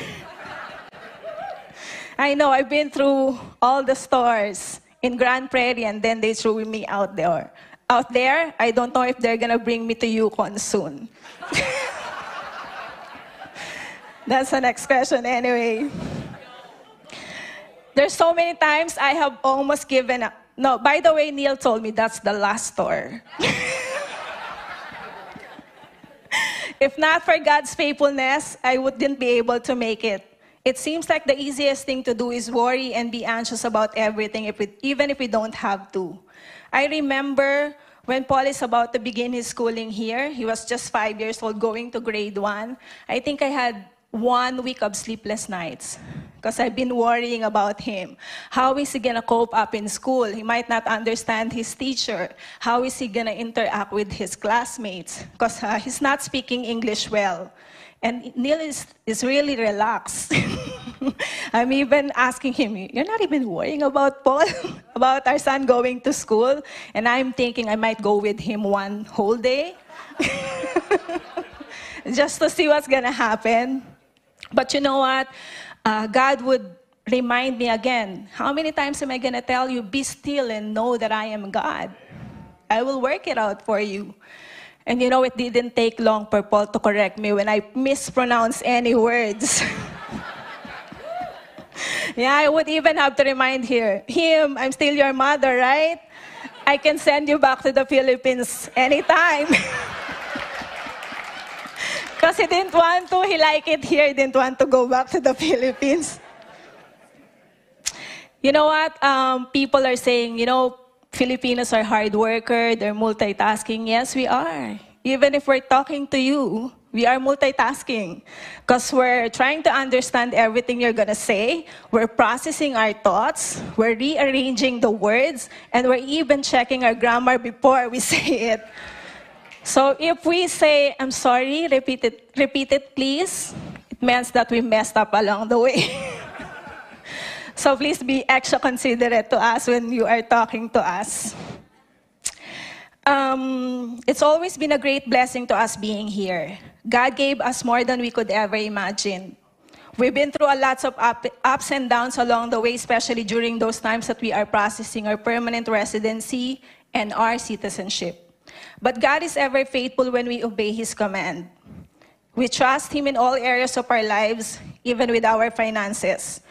[2.17, 6.63] I know, I've been through all the stores in Grande Prairie and then they threw
[6.65, 7.51] me out there.
[7.89, 11.09] Out there, I don't know if they're gonna bring me to Yukon soon.
[14.27, 15.89] That's the next question anyway.
[17.93, 20.33] There's so many times I have almost given up.
[20.55, 23.21] No, by the way, Neil told me that's the last store.
[26.79, 30.30] if not for God's faithfulness, I wouldn't be able to make it.
[30.63, 34.45] It seems like the easiest thing to do is worry and be anxious about everything,
[34.45, 36.17] if we, even if we don't have to.
[36.71, 41.19] I remember when Paul is about to begin his schooling here, he was just five
[41.19, 42.77] years old, going to grade one.
[43.09, 45.97] I think I had one week of sleepless nights
[46.35, 48.17] because I've been worrying about him.
[48.49, 50.25] How is he going to cope up in school?
[50.25, 52.29] He might not understand his teacher.
[52.59, 55.23] How is he going to interact with his classmates?
[55.33, 57.51] Because uh, he's not speaking English well.
[58.01, 60.33] And Neil is, is really relaxed.
[61.53, 64.45] I'm even asking him, You're not even worrying about Paul,
[64.95, 66.61] about our son going to school?
[66.93, 69.75] And I'm thinking I might go with him one whole day
[72.11, 73.85] just to see what's going to happen.
[74.51, 75.27] But you know what?
[75.85, 76.75] Uh, God would
[77.09, 80.73] remind me again how many times am I going to tell you, be still and
[80.73, 81.93] know that I am God?
[82.69, 84.15] I will work it out for you.
[84.85, 88.61] And you know, it didn't take long for Paul to correct me when I mispronounce
[88.65, 89.61] any words.
[92.15, 95.99] yeah, I would even have to remind here, him, I'm still your mother, right?
[96.65, 99.47] I can send you back to the Philippines anytime.
[102.21, 105.09] Because he didn't want to, he liked it here, he didn't want to go back
[105.09, 106.19] to the Philippines.
[108.43, 109.03] You know what?
[109.03, 110.77] Um, people are saying, you know,
[111.11, 113.87] Filipinos are hard worker, they're multitasking.
[113.87, 114.79] Yes, we are.
[115.03, 118.21] Even if we're talking to you, we are multitasking
[118.61, 121.65] because we're trying to understand everything you're going to say.
[121.91, 123.61] We're processing our thoughts.
[123.75, 125.49] We're rearranging the words.
[125.73, 128.61] And we're even checking our grammar before we say it.
[129.63, 133.53] So if we say, I'm sorry, repeat it, repeat it please,
[133.89, 136.17] it means that we messed up along the way.
[137.61, 141.37] so please be extra considerate to us when you are talking to us.
[143.05, 146.57] Um, it's always been a great blessing to us being here.
[146.89, 149.37] God gave us more than we could ever imagine.
[149.97, 153.59] We've been through a lot of up, ups and downs along the way, especially during
[153.59, 156.63] those times that we are processing our permanent residency
[156.95, 158.25] and our citizenship.
[158.81, 161.47] But God is ever faithful when we obey His command.
[162.33, 166.41] We trust Him in all areas of our lives, even with our finances.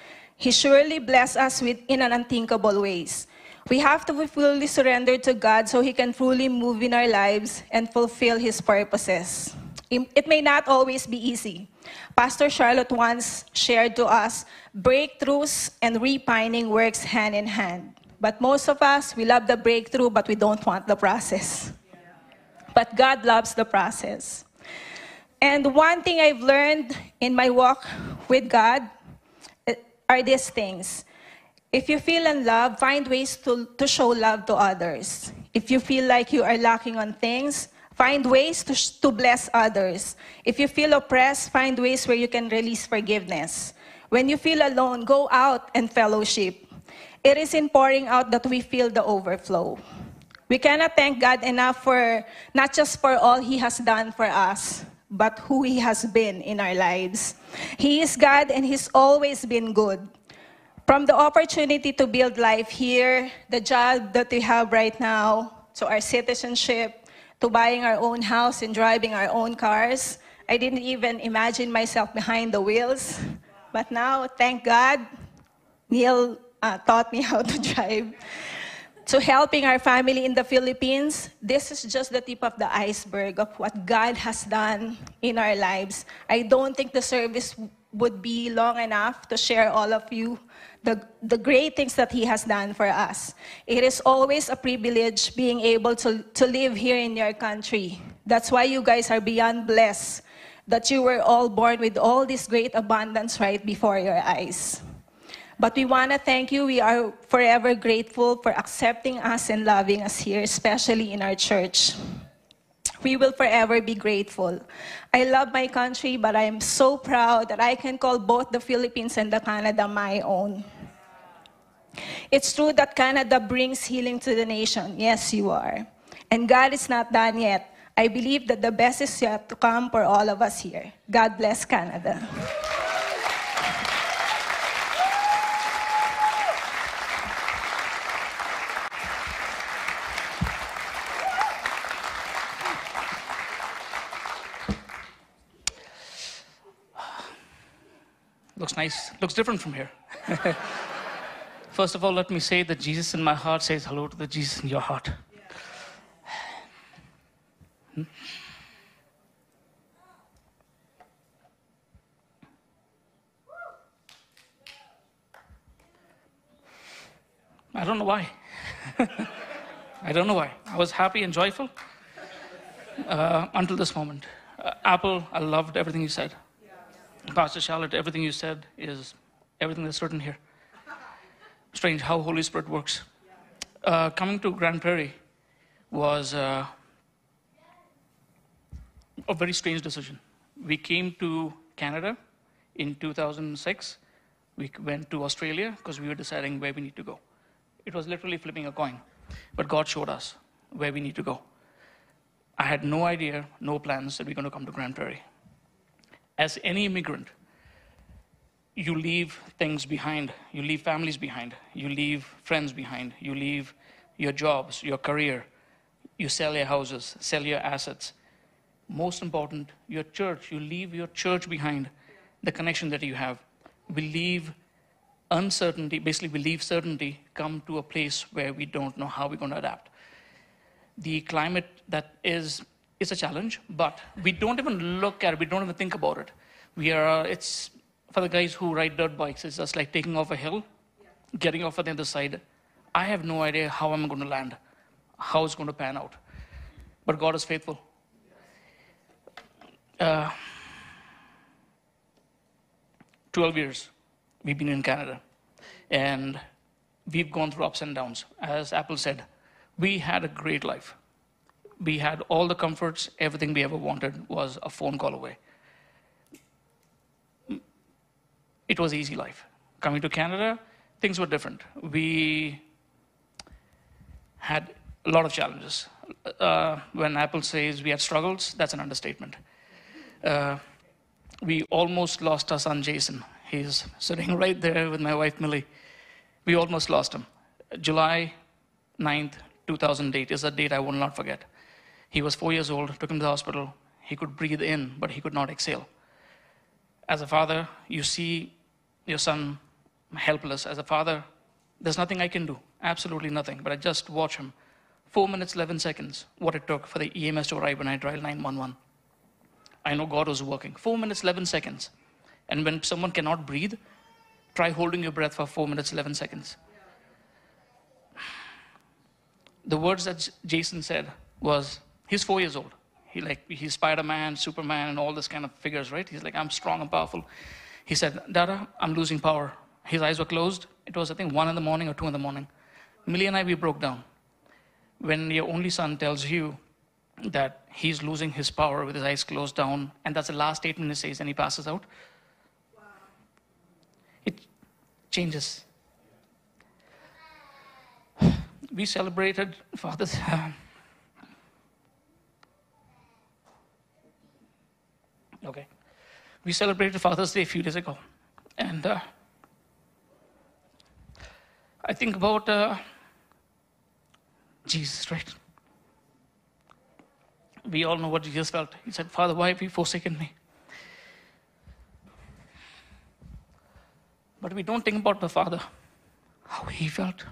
[0.40, 3.26] He surely bless us with, in an unthinkable ways.
[3.68, 7.06] We have to be fully surrendered to God so He can truly move in our
[7.06, 9.54] lives and fulfill His purposes.
[9.90, 11.68] It may not always be easy.
[12.16, 17.92] Pastor Charlotte once shared to us breakthroughs and repining works hand in hand.
[18.18, 21.70] But most of us, we love the breakthrough, but we don't want the process.
[22.74, 24.46] But God loves the process.
[25.42, 27.84] And one thing I've learned in my walk
[28.28, 28.88] with God
[30.10, 31.06] are these things.
[31.70, 35.30] If you feel in love, find ways to, to show love to others.
[35.54, 40.16] If you feel like you are lacking on things, find ways to, to bless others.
[40.44, 43.72] If you feel oppressed, find ways where you can release forgiveness.
[44.08, 46.66] When you feel alone, go out and fellowship.
[47.22, 49.78] It is in pouring out that we feel the overflow.
[50.48, 54.84] We cannot thank God enough for not just for all He has done for us,
[55.10, 57.34] but who He has been in our lives.
[57.78, 60.06] He is God and He's always been good.
[60.86, 65.86] From the opportunity to build life here, the job that we have right now, to
[65.86, 67.06] our citizenship,
[67.40, 72.12] to buying our own house and driving our own cars, I didn't even imagine myself
[72.12, 73.20] behind the wheels.
[73.72, 74.98] But now, thank God,
[75.88, 78.12] Neil uh, taught me how to drive.
[79.10, 83.40] To helping our family in the Philippines, this is just the tip of the iceberg
[83.40, 86.06] of what God has done in our lives.
[86.30, 87.58] I don't think the service
[87.90, 90.38] would be long enough to share all of you
[90.84, 93.34] the, the great things that He has done for us.
[93.66, 98.00] It is always a privilege being able to, to live here in your country.
[98.26, 100.22] That's why you guys are beyond blessed
[100.68, 104.82] that you were all born with all this great abundance right before your eyes.
[105.60, 106.64] But we want to thank you.
[106.64, 111.92] We are forever grateful for accepting us and loving us here, especially in our church.
[113.04, 114.56] We will forever be grateful.
[115.12, 118.60] I love my country, but I am so proud that I can call both the
[118.60, 120.64] Philippines and the Canada my own.
[122.30, 124.96] It's true that Canada brings healing to the nation.
[124.96, 125.86] Yes, you are.
[126.30, 127.68] And God is not done yet.
[127.98, 130.90] I believe that the best is yet to come for all of us here.
[131.10, 132.16] God bless Canada.
[149.20, 149.90] Looks different from here.
[151.70, 154.26] First of all, let me say that Jesus in my heart says hello to the
[154.26, 155.10] Jesus in your heart.
[157.94, 158.02] Hmm?
[167.74, 168.28] I don't know why.
[170.02, 170.50] I don't know why.
[170.66, 171.68] I was happy and joyful
[173.06, 174.26] uh, until this moment.
[174.58, 176.34] Uh, Apple, I loved everything you said.
[177.28, 179.14] Pastor Charlotte, everything you said is
[179.60, 180.36] everything that's written here.
[181.72, 183.02] Strange how Holy Spirit works.
[183.84, 185.14] Uh, coming to Grande Prairie
[185.90, 186.66] was uh,
[189.28, 190.18] a very strange decision.
[190.66, 192.16] We came to Canada
[192.74, 193.98] in 2006.
[194.56, 197.20] We went to Australia because we were deciding where we need to go.
[197.86, 199.00] It was literally flipping a coin.
[199.54, 200.34] But God showed us
[200.70, 201.40] where we need to go.
[202.58, 205.22] I had no idea, no plans that we we're going to come to Grande Prairie
[206.40, 207.28] as any immigrant,
[208.74, 210.32] you leave things behind.
[210.52, 211.54] You leave families behind.
[211.74, 213.12] You leave friends behind.
[213.20, 213.74] You leave
[214.16, 215.44] your jobs, your career.
[216.16, 218.14] You sell your houses, sell your assets.
[218.88, 220.50] Most important, your church.
[220.50, 221.90] You leave your church behind,
[222.42, 223.38] the connection that you have.
[223.94, 224.52] We leave
[225.30, 229.36] uncertainty, basically, we leave certainty, come to a place where we don't know how we're
[229.36, 229.90] going to adapt.
[230.98, 232.62] the climate that is
[233.00, 235.40] is a challenge, but we don't even look at it.
[235.40, 236.30] We don't even think about it.
[236.76, 237.26] We are.
[237.26, 237.70] It's
[238.12, 239.44] for the guys who ride dirt bikes.
[239.46, 240.62] It's just like taking off a hill,
[241.38, 242.40] getting off on the other side.
[242.94, 244.54] I have no idea how I'm going to land,
[245.18, 246.12] how it's going to pan out,
[247.06, 247.80] but God is faithful.
[249.98, 250.30] Uh,
[253.32, 253.88] 12 years
[254.44, 255.20] we've been in Canada,
[255.90, 256.38] and
[257.10, 258.24] we've gone through ups and downs.
[258.40, 259.24] As Apple said,
[259.78, 260.94] we had a great life.
[261.82, 265.38] We had all the comforts, everything we ever wanted was a phone call away.
[268.68, 269.44] It was easy life.
[269.80, 270.58] Coming to Canada,
[271.00, 271.62] things were different.
[271.82, 272.60] We
[274.38, 274.74] had
[275.06, 275.88] a lot of challenges.
[276.38, 279.36] Uh, when Apple says we had struggles, that's an understatement.
[280.22, 280.58] Uh,
[281.42, 283.24] we almost lost our son Jason.
[283.50, 285.66] He's sitting right there with my wife Millie.
[286.44, 287.26] We almost lost him.
[287.80, 288.34] July
[288.98, 289.34] 9th,
[289.66, 291.44] 2008 is a date I will not forget.
[292.10, 293.74] He was four years old, took him to the hospital.
[294.00, 295.86] He could breathe in, but he could not exhale.
[297.08, 298.52] As a father, you see
[299.06, 299.58] your son
[300.14, 300.66] helpless.
[300.66, 301.24] As a father,
[301.80, 304.52] there's nothing I can do, absolutely nothing, but I just watch him.
[305.08, 308.22] Four minutes, 11 seconds, what it took for the EMS to arrive when I dialed
[308.22, 308.76] 911.
[309.84, 310.74] I know God was working.
[310.74, 311.90] Four minutes, 11 seconds.
[312.48, 313.74] And when someone cannot breathe,
[314.54, 316.56] try holding your breath for four minutes, 11 seconds.
[319.64, 321.80] The words that Jason said was,
[322.10, 322.72] he's four years old.
[323.12, 326.08] He like, he's Spider-Man, Superman, and all this kind of figures, right?
[326.08, 327.24] He's like, I'm strong and powerful.
[327.84, 329.52] He said, Dada, I'm losing power.
[329.84, 330.66] His eyes were closed.
[330.86, 332.46] It was, I think, one in the morning or two in the morning.
[333.06, 334.04] Millie and I, we broke down.
[334.98, 336.56] When your only son tells you
[337.24, 340.90] that he's losing his power with his eyes closed down, and that's the last statement
[340.90, 341.84] he says, and he passes out.
[342.76, 342.82] Wow.
[344.26, 344.40] It
[345.10, 345.64] changes.
[348.72, 350.16] We celebrated Father's.
[355.44, 355.66] okay.
[356.44, 357.98] We celebrated Father's Day a few days ago,
[358.56, 359.00] and uh,
[361.84, 362.76] I think about uh,
[364.66, 365.34] Jesus, right?
[367.68, 368.74] we all know what Jesus felt.
[368.84, 370.32] He said, Father, why have you forsaken me?
[374.40, 375.60] But we don't think about the Father,
[376.46, 377.24] how he felt.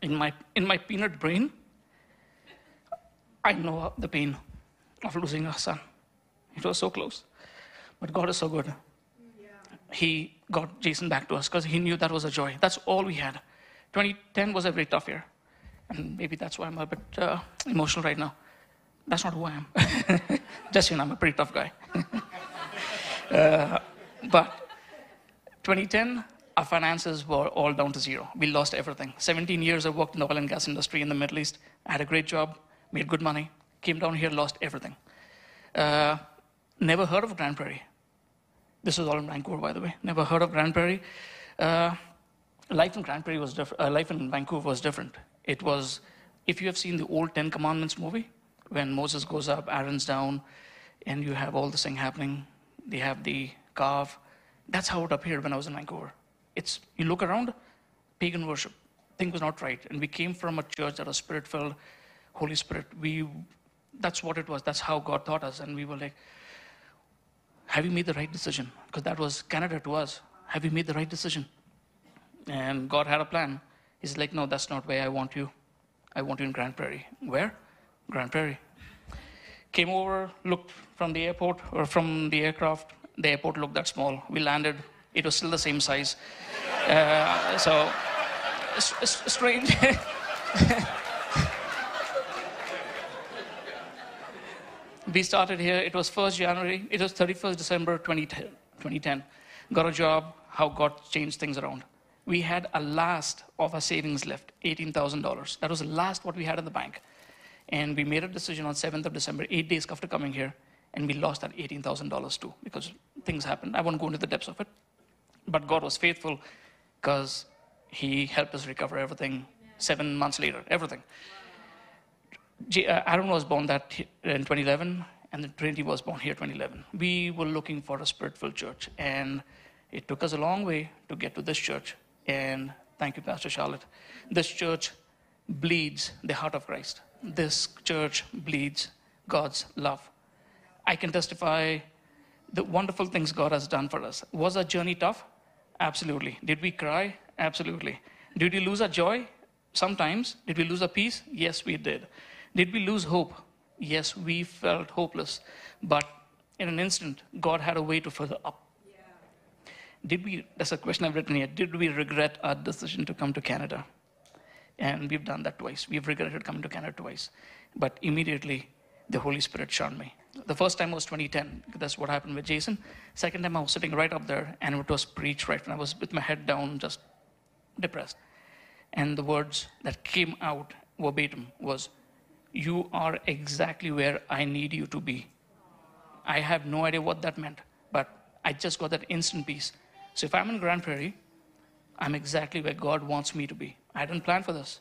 [0.00, 1.52] In my, in my peanut brain,
[3.44, 4.36] I know the pain
[5.04, 5.80] of losing our son.
[6.56, 7.24] It was so close.
[8.00, 8.66] But God is so good.
[9.40, 9.48] Yeah.
[9.92, 12.56] He got Jason back to us because he knew that was a joy.
[12.60, 13.40] That's all we had.
[13.92, 15.24] 2010 was a very tough year.
[15.90, 18.34] And maybe that's why I'm a bit uh, emotional right now.
[19.06, 19.66] That's not who I am.
[20.72, 21.72] Just you know, I'm a pretty tough guy.
[23.30, 23.78] uh,
[24.30, 24.68] but
[25.64, 26.24] 2010,
[26.56, 28.28] our finances were all down to zero.
[28.36, 29.12] We lost everything.
[29.18, 31.58] 17 years I worked in the oil and gas industry in the Middle East.
[31.86, 32.58] I had a great job,
[32.92, 33.50] made good money,
[33.82, 34.96] came down here, lost everything.
[35.74, 36.16] Uh,
[36.80, 37.82] never heard of Grande Prairie.
[38.84, 39.94] This was all in Vancouver, by the way.
[40.02, 41.02] Never heard of Grande Prairie.
[41.58, 41.94] Uh,
[42.70, 43.80] life in Grande Prairie was different.
[43.80, 45.14] Uh, life in Vancouver was different.
[45.44, 46.00] It was,
[46.46, 48.28] if you have seen the old Ten Commandments movie,
[48.70, 50.40] when Moses goes up, Aaron's down,
[51.06, 52.46] and you have all this thing happening,
[52.86, 54.18] they have the calf.
[54.68, 56.12] That's how it appeared when I was in Vancouver.
[56.56, 57.52] It's, you look around,
[58.18, 58.72] pagan worship.
[59.18, 59.80] Thing was not right.
[59.90, 61.74] And we came from a church that was spirit filled,
[62.32, 62.86] Holy Spirit.
[63.00, 63.28] We,
[64.02, 64.62] that's what it was.
[64.62, 65.60] That's how God taught us.
[65.60, 66.14] And we were like,
[67.66, 68.70] have you made the right decision?
[68.86, 70.20] Because that was Canada to us.
[70.48, 71.46] Have you made the right decision?
[72.46, 73.60] And God had a plan.
[74.00, 75.50] He's like, no, that's not where I want you.
[76.14, 77.06] I want you in Grande Prairie.
[77.20, 77.54] Where?
[78.10, 78.58] Grande Prairie.
[79.70, 82.92] Came over, looked from the airport or from the aircraft.
[83.16, 84.22] The airport looked that small.
[84.28, 84.76] We landed.
[85.14, 86.16] It was still the same size.
[86.88, 87.90] Uh, so,
[88.78, 89.74] strange.
[95.12, 95.76] we started here.
[95.76, 96.86] It was 1st January.
[96.90, 98.42] It was 31st December 2010.
[98.42, 99.22] 2010.
[99.72, 100.34] Got a job.
[100.48, 101.84] How God changed things around
[102.26, 105.58] we had a last of our savings left, $18,000.
[105.60, 107.00] That was the last what we had in the bank.
[107.68, 110.54] And we made a decision on 7th of December, eight days after coming here,
[110.94, 112.92] and we lost that $18,000 too because
[113.24, 113.76] things happened.
[113.76, 114.68] I won't go into the depths of it.
[115.48, 116.38] But God was faithful
[117.00, 117.46] because
[117.88, 119.46] He helped us recover everything
[119.78, 121.02] seven months later, everything.
[122.68, 123.92] Uh, Aaron was born that
[124.24, 126.84] in 2011, and the Trinity was born here 2011.
[126.98, 129.42] We were looking for a spirit-filled church, and
[129.90, 131.96] it took us a long way to get to this church.
[132.26, 133.84] And thank you, Pastor Charlotte.
[134.30, 134.92] This church
[135.48, 137.00] bleeds the heart of Christ.
[137.22, 138.88] This church bleeds
[139.28, 140.00] God's love.
[140.86, 141.78] I can testify
[142.52, 144.24] the wonderful things God has done for us.
[144.32, 145.24] Was our journey tough?
[145.80, 146.38] Absolutely.
[146.44, 147.16] Did we cry?
[147.38, 148.00] Absolutely.
[148.36, 149.26] Did we lose our joy?
[149.72, 151.22] sometimes, did we lose our peace?
[151.30, 152.06] Yes, we did.
[152.54, 153.32] Did we lose hope?
[153.78, 155.40] Yes, we felt hopeless.
[155.82, 156.04] But
[156.58, 158.62] in an instant, God had a way to further up.
[160.04, 163.32] Did we, that's a question I've written here, did we regret our decision to come
[163.34, 163.84] to Canada?
[164.78, 165.88] And we've done that twice.
[165.88, 167.30] We've regretted coming to Canada twice.
[167.76, 168.68] But immediately,
[169.08, 170.14] the Holy Spirit shone me.
[170.46, 171.62] The first time was 2010.
[171.76, 172.78] That's what happened with Jason.
[173.14, 175.78] Second time, I was sitting right up there, and it was preached right when I
[175.78, 176.98] was with my head down, just
[177.78, 178.16] depressed.
[178.94, 181.90] And the words that came out verbatim was,
[182.52, 185.26] You are exactly where I need you to be.
[186.26, 188.08] I have no idea what that meant, but
[188.44, 189.72] I just got that instant peace.
[190.14, 191.16] So if I'm in Grande Prairie,
[191.98, 193.76] I'm exactly where God wants me to be.
[193.94, 194.80] I didn't plan for this,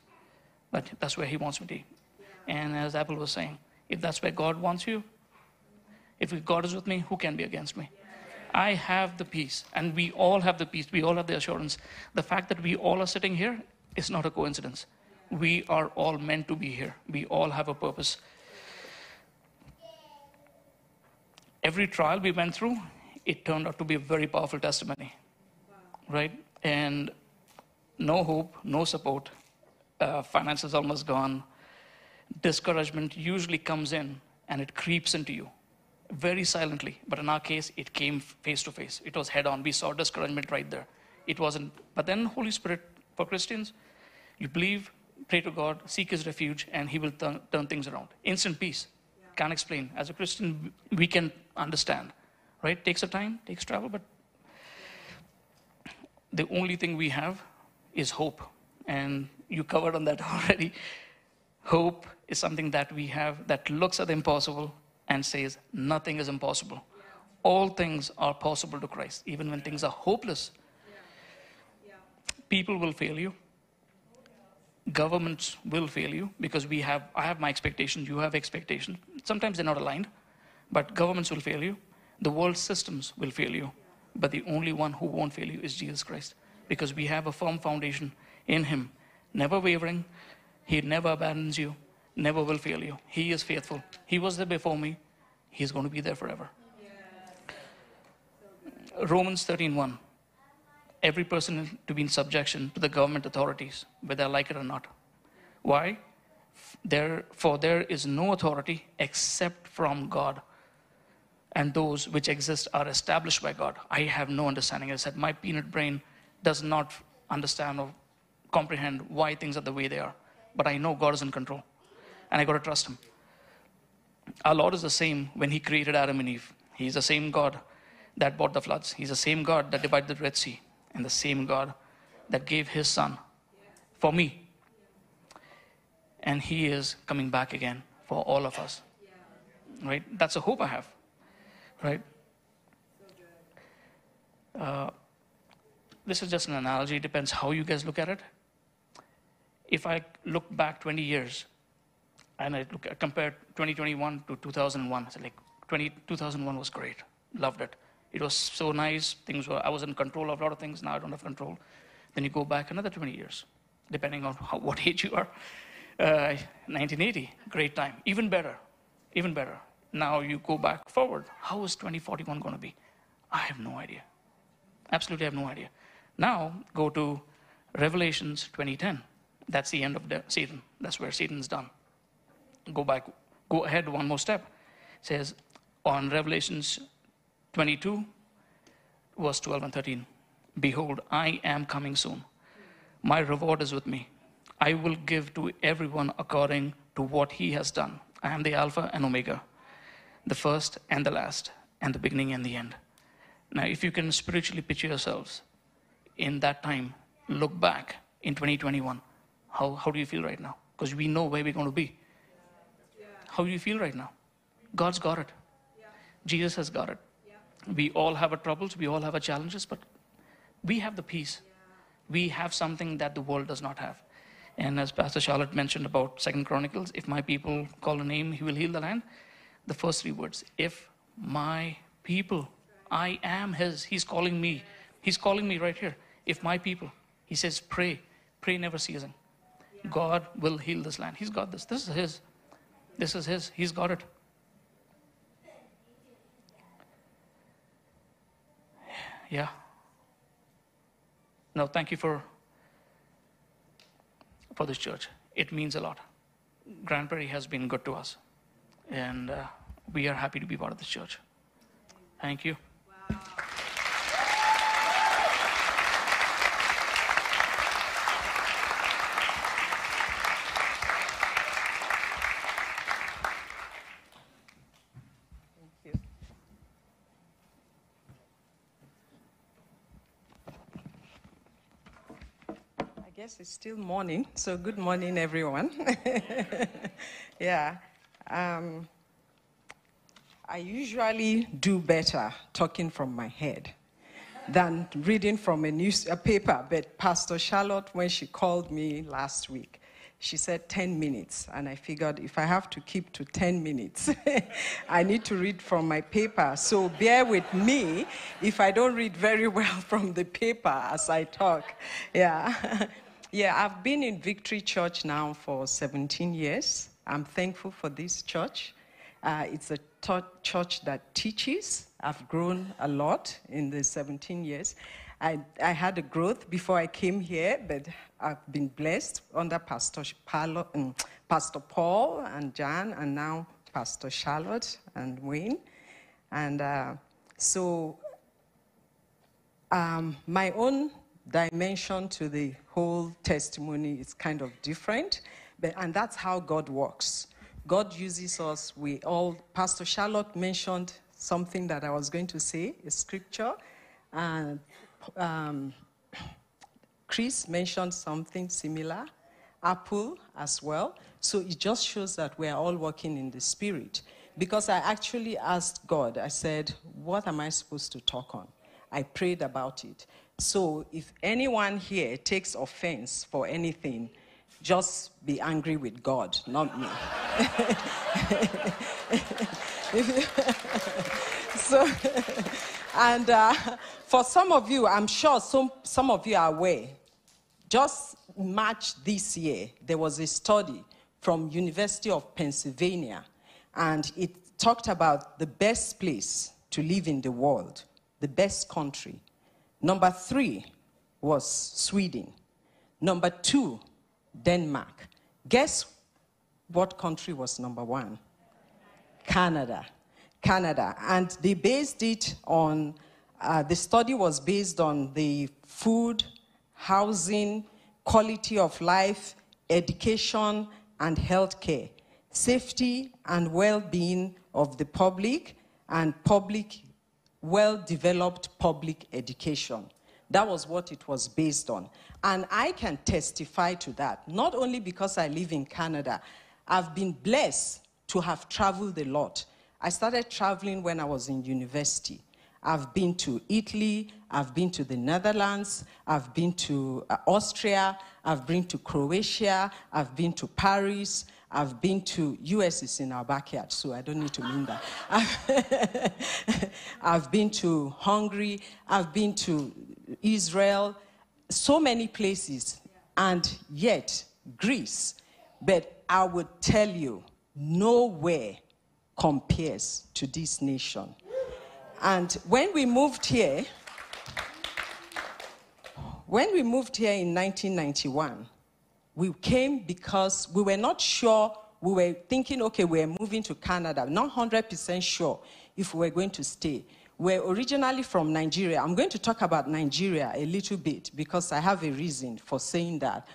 [0.71, 1.85] but that's where He wants me to be.
[2.47, 3.57] And as Apple was saying,
[3.89, 5.03] if that's where God wants you,
[6.19, 7.89] if God is with me, who can be against me?
[8.53, 10.87] I have the peace, and we all have the peace.
[10.91, 11.77] We all have the assurance.
[12.13, 13.61] The fact that we all are sitting here
[13.95, 14.85] is not a coincidence.
[15.31, 16.95] We are all meant to be here.
[17.09, 18.17] We all have a purpose.
[21.63, 22.77] Every trial we went through,
[23.25, 25.15] it turned out to be a very powerful testimony.
[26.09, 26.31] Right?
[26.63, 27.11] And
[27.97, 29.29] no hope, no support,
[29.99, 31.43] uh, finances almost gone.
[32.41, 34.19] Discouragement usually comes in
[34.49, 35.49] and it creeps into you
[36.11, 36.99] very silently.
[37.07, 39.01] But in our case, it came face to face.
[39.05, 39.63] It was head on.
[39.63, 40.87] We saw discouragement right there.
[41.27, 41.71] It wasn't.
[41.95, 42.81] But then, Holy Spirit,
[43.15, 43.73] for Christians,
[44.39, 44.91] you believe,
[45.27, 48.07] pray to God, seek His refuge, and He will turn, turn things around.
[48.23, 48.87] Instant peace.
[49.35, 49.89] Can't explain.
[49.95, 52.11] As a Christian, we can understand.
[52.63, 52.83] Right?
[52.83, 54.01] Takes a time, takes travel, but
[56.33, 57.41] the only thing we have
[57.93, 58.41] is hope.
[58.87, 60.73] And you covered on that already.
[61.63, 64.73] Hope is something that we have that looks at the impossible
[65.07, 66.83] and says, Nothing is impossible.
[67.43, 70.51] All things are possible to Christ, even when things are hopeless.
[72.49, 73.33] People will fail you.
[74.91, 78.97] Governments will fail you because we have, I have my expectations, you have expectations.
[79.23, 80.07] Sometimes they're not aligned,
[80.71, 81.77] but governments will fail you.
[82.21, 83.71] The world systems will fail you.
[84.15, 86.35] But the only one who won't fail you is Jesus Christ
[86.67, 88.11] because we have a firm foundation
[88.47, 88.91] in Him,
[89.33, 90.03] never wavering.
[90.65, 91.75] He never abandons you
[92.15, 92.97] never will fail you.
[93.07, 93.83] He is faithful.
[94.05, 94.97] He was there before me.
[95.49, 96.49] He's going to be there forever.
[99.03, 99.97] Romans 13:1.
[101.03, 104.63] Every person to be in subjection to the government authorities, whether I like it or
[104.63, 104.87] not.
[105.63, 105.97] Why?
[106.85, 110.41] There, for there is no authority except from God,
[111.53, 113.75] and those which exist are established by God.
[113.89, 114.91] I have no understanding.
[114.91, 116.01] I said my peanut brain
[116.43, 116.93] does not
[117.29, 117.93] understand or
[118.51, 120.13] comprehend why things are the way they are,
[120.55, 121.63] but I know God is in control
[122.31, 122.97] and I got to trust him.
[124.45, 126.53] Our Lord is the same when he created Adam and Eve.
[126.73, 127.59] He's the same God
[128.17, 128.93] that brought the floods.
[128.93, 130.59] He's the same God that divided the Red Sea,
[130.93, 131.73] and the same God
[132.29, 133.17] that gave his son
[133.99, 134.47] for me.
[136.23, 138.81] And he is coming back again for all of us.
[139.83, 140.03] Right?
[140.17, 140.87] That's a hope I have.
[141.83, 142.01] Right?
[144.59, 144.89] Uh,
[146.05, 146.97] this is just an analogy.
[146.97, 148.19] It depends how you guys look at it.
[149.67, 151.45] If I look back 20 years,
[152.39, 155.07] and I look, I compared 2021 to 2001.
[155.07, 155.33] I like,
[155.67, 156.97] 20, 2001 was great.
[157.37, 157.75] Loved it.
[158.13, 159.13] It was so nice.
[159.25, 160.83] Things were, I was in control of a lot of things.
[160.83, 161.57] Now I don't have control.
[162.13, 163.45] Then you go back another 20 years,
[163.91, 165.27] depending on how, what age you are.
[165.99, 166.35] Uh,
[166.67, 167.93] 1980, great time.
[168.05, 168.55] Even better.
[169.13, 169.57] Even better.
[169.93, 171.25] Now you go back forward.
[171.39, 172.75] How is 2041 going to be?
[173.31, 174.03] I have no idea.
[174.91, 175.69] Absolutely have no idea.
[176.17, 177.21] Now go to
[177.77, 179.01] Revelations 2010.
[179.49, 180.61] That's the end of the Satan.
[180.79, 181.69] That's where Satan's done
[182.73, 183.05] go back,
[183.49, 184.41] go ahead one more step.
[185.01, 185.35] It says
[185.85, 186.79] on Revelations
[187.53, 188.05] 22,
[189.19, 190.05] verse 12 and 13,
[190.59, 192.23] Behold, I am coming soon.
[193.03, 194.07] My reward is with me.
[194.59, 197.99] I will give to everyone according to what he has done.
[198.23, 199.41] I am the Alpha and Omega,
[200.25, 202.75] the first and the last, and the beginning and the end.
[203.53, 205.41] Now, if you can spiritually picture yourselves
[206.17, 206.93] in that time,
[207.27, 209.01] look back in 2021,
[209.49, 210.55] how, how do you feel right now?
[210.77, 211.97] Because we know where we're going to be.
[213.27, 214.11] How do you feel right now?
[214.75, 215.27] God's got it.
[216.25, 216.97] Jesus has got it.
[217.75, 219.79] We all have our troubles, we all have our challenges, but
[220.63, 221.41] we have the peace.
[222.09, 224.01] We have something that the world does not have.
[224.57, 228.43] And as Pastor Charlotte mentioned about Second Chronicles, if my people call a name, he
[228.43, 229.01] will heal the land.
[229.67, 232.49] The first three words, if my people,
[232.89, 233.83] I am his.
[233.83, 234.63] He's calling me.
[235.01, 235.95] He's calling me right here.
[236.25, 236.91] If my people,
[237.25, 238.01] he says, pray,
[238.41, 239.13] pray never ceasing.
[239.89, 241.15] God will heal this land.
[241.17, 241.65] He's got this.
[241.65, 242.21] This is his.
[242.97, 243.51] This is his.
[243.55, 244.03] He's got it.
[249.31, 249.47] Yeah.
[251.55, 252.21] No, thank you for
[254.55, 255.07] for this church.
[255.35, 255.99] It means a lot.
[256.83, 258.17] Grande Prairie has been good to us,
[258.89, 259.45] and uh,
[259.93, 261.17] we are happy to be part of this church.
[262.21, 262.57] Thank you.
[283.11, 285.69] I guess it's still morning, so good morning, everyone.
[287.39, 287.77] yeah.
[288.27, 288.87] Um,
[290.49, 293.71] I usually do better talking from my head
[294.49, 296.65] than reading from a newspaper.
[296.71, 299.79] But Pastor Charlotte, when she called me last week,
[300.17, 301.47] she said 10 minutes.
[301.53, 304.09] And I figured if I have to keep to 10 minutes,
[304.89, 306.55] I need to read from my paper.
[306.57, 308.07] So bear with me
[308.41, 311.75] if I don't read very well from the paper as I talk.
[312.11, 312.87] Yeah.
[313.31, 316.89] Yeah, I've been in Victory Church now for 17 years.
[317.07, 318.73] I'm thankful for this church.
[319.23, 319.77] Uh, it's a
[320.41, 321.87] church that teaches.
[322.01, 324.75] I've grown a lot in the 17 years.
[325.21, 327.87] I, I had a growth before I came here, but
[328.19, 330.03] I've been blessed under Pastor,
[330.33, 330.95] um,
[331.29, 335.59] Pastor Paul and Jan, and now Pastor Charlotte and Wayne.
[336.33, 336.95] And uh,
[337.37, 337.97] so
[339.71, 340.91] um, my own
[341.29, 345.21] dimension to the whole testimony is kind of different,
[345.59, 347.27] but, and that's how God works.
[347.67, 348.75] God uses us.
[348.75, 353.53] We all, Pastor Charlotte mentioned something that I was going to say, a scripture.
[354.11, 354.59] And
[355.15, 355.73] um,
[357.07, 359.05] Chris mentioned something similar,
[359.63, 360.97] Apple as well.
[361.19, 364.01] So it just shows that we are all working in the spirit.
[364.37, 368.47] Because I actually asked God, I said, What am I supposed to talk on?
[368.91, 370.05] I prayed about it.
[370.41, 374.09] So if anyone here takes offense for anything,
[374.63, 376.87] just be angry with God, not me.
[381.57, 381.87] so,
[382.95, 383.53] and uh,
[384.07, 386.87] for some of you, I'm sure some, some of you are aware.
[387.69, 390.83] Just March this year, there was a study
[391.19, 393.23] from University of Pennsylvania,
[393.75, 397.83] and it talked about the best place to live in the world,
[398.19, 399.19] the best country.
[399.81, 400.65] Number three
[401.19, 402.31] was Sweden.
[402.99, 403.79] Number two,
[404.43, 405.07] Denmark.
[405.47, 405.85] Guess
[406.67, 408.19] what country was number one?
[409.25, 409.85] Canada.
[410.41, 410.95] Canada.
[411.01, 412.95] And they based it on,
[413.41, 416.23] uh, the study was based on the food,
[416.73, 417.65] housing,
[418.03, 419.35] quality of life,
[419.69, 420.67] education,
[420.99, 421.89] and healthcare,
[422.31, 425.55] safety and well being of the public,
[425.89, 426.81] and public,
[427.41, 429.85] well developed public education.
[430.29, 431.89] That was what it was based on.
[432.23, 436.21] And I can testify to that, not only because I live in Canada,
[436.67, 439.45] I've been blessed to have traveled a lot.
[439.81, 442.21] I started traveling when I was in university.
[442.63, 448.45] I've been to Italy, I've been to the Netherlands, I've been to uh, Austria, I've
[448.45, 453.71] been to Croatia, I've been to Paris, I've been to US is in our backyard,
[453.71, 456.13] so I don't need to mean that.
[457.01, 459.73] I've been to Hungary, I've been to
[460.21, 460.95] Israel,
[461.49, 462.79] so many places,
[463.17, 464.23] and yet
[464.55, 465.15] Greece.
[465.61, 467.23] But I would tell you,
[467.55, 468.57] nowhere
[469.19, 471.13] compares to this nation.
[472.01, 473.65] And when we moved here,
[476.25, 478.47] when we moved here in 1991,
[479.15, 484.05] we came because we were not sure, we were thinking, okay, we're moving to Canada,
[484.07, 485.39] not 100% sure
[485.75, 486.85] if we were going to stay.
[487.17, 488.81] We're originally from Nigeria.
[488.81, 492.59] I'm going to talk about Nigeria a little bit because I have a reason for
[492.59, 493.27] saying that.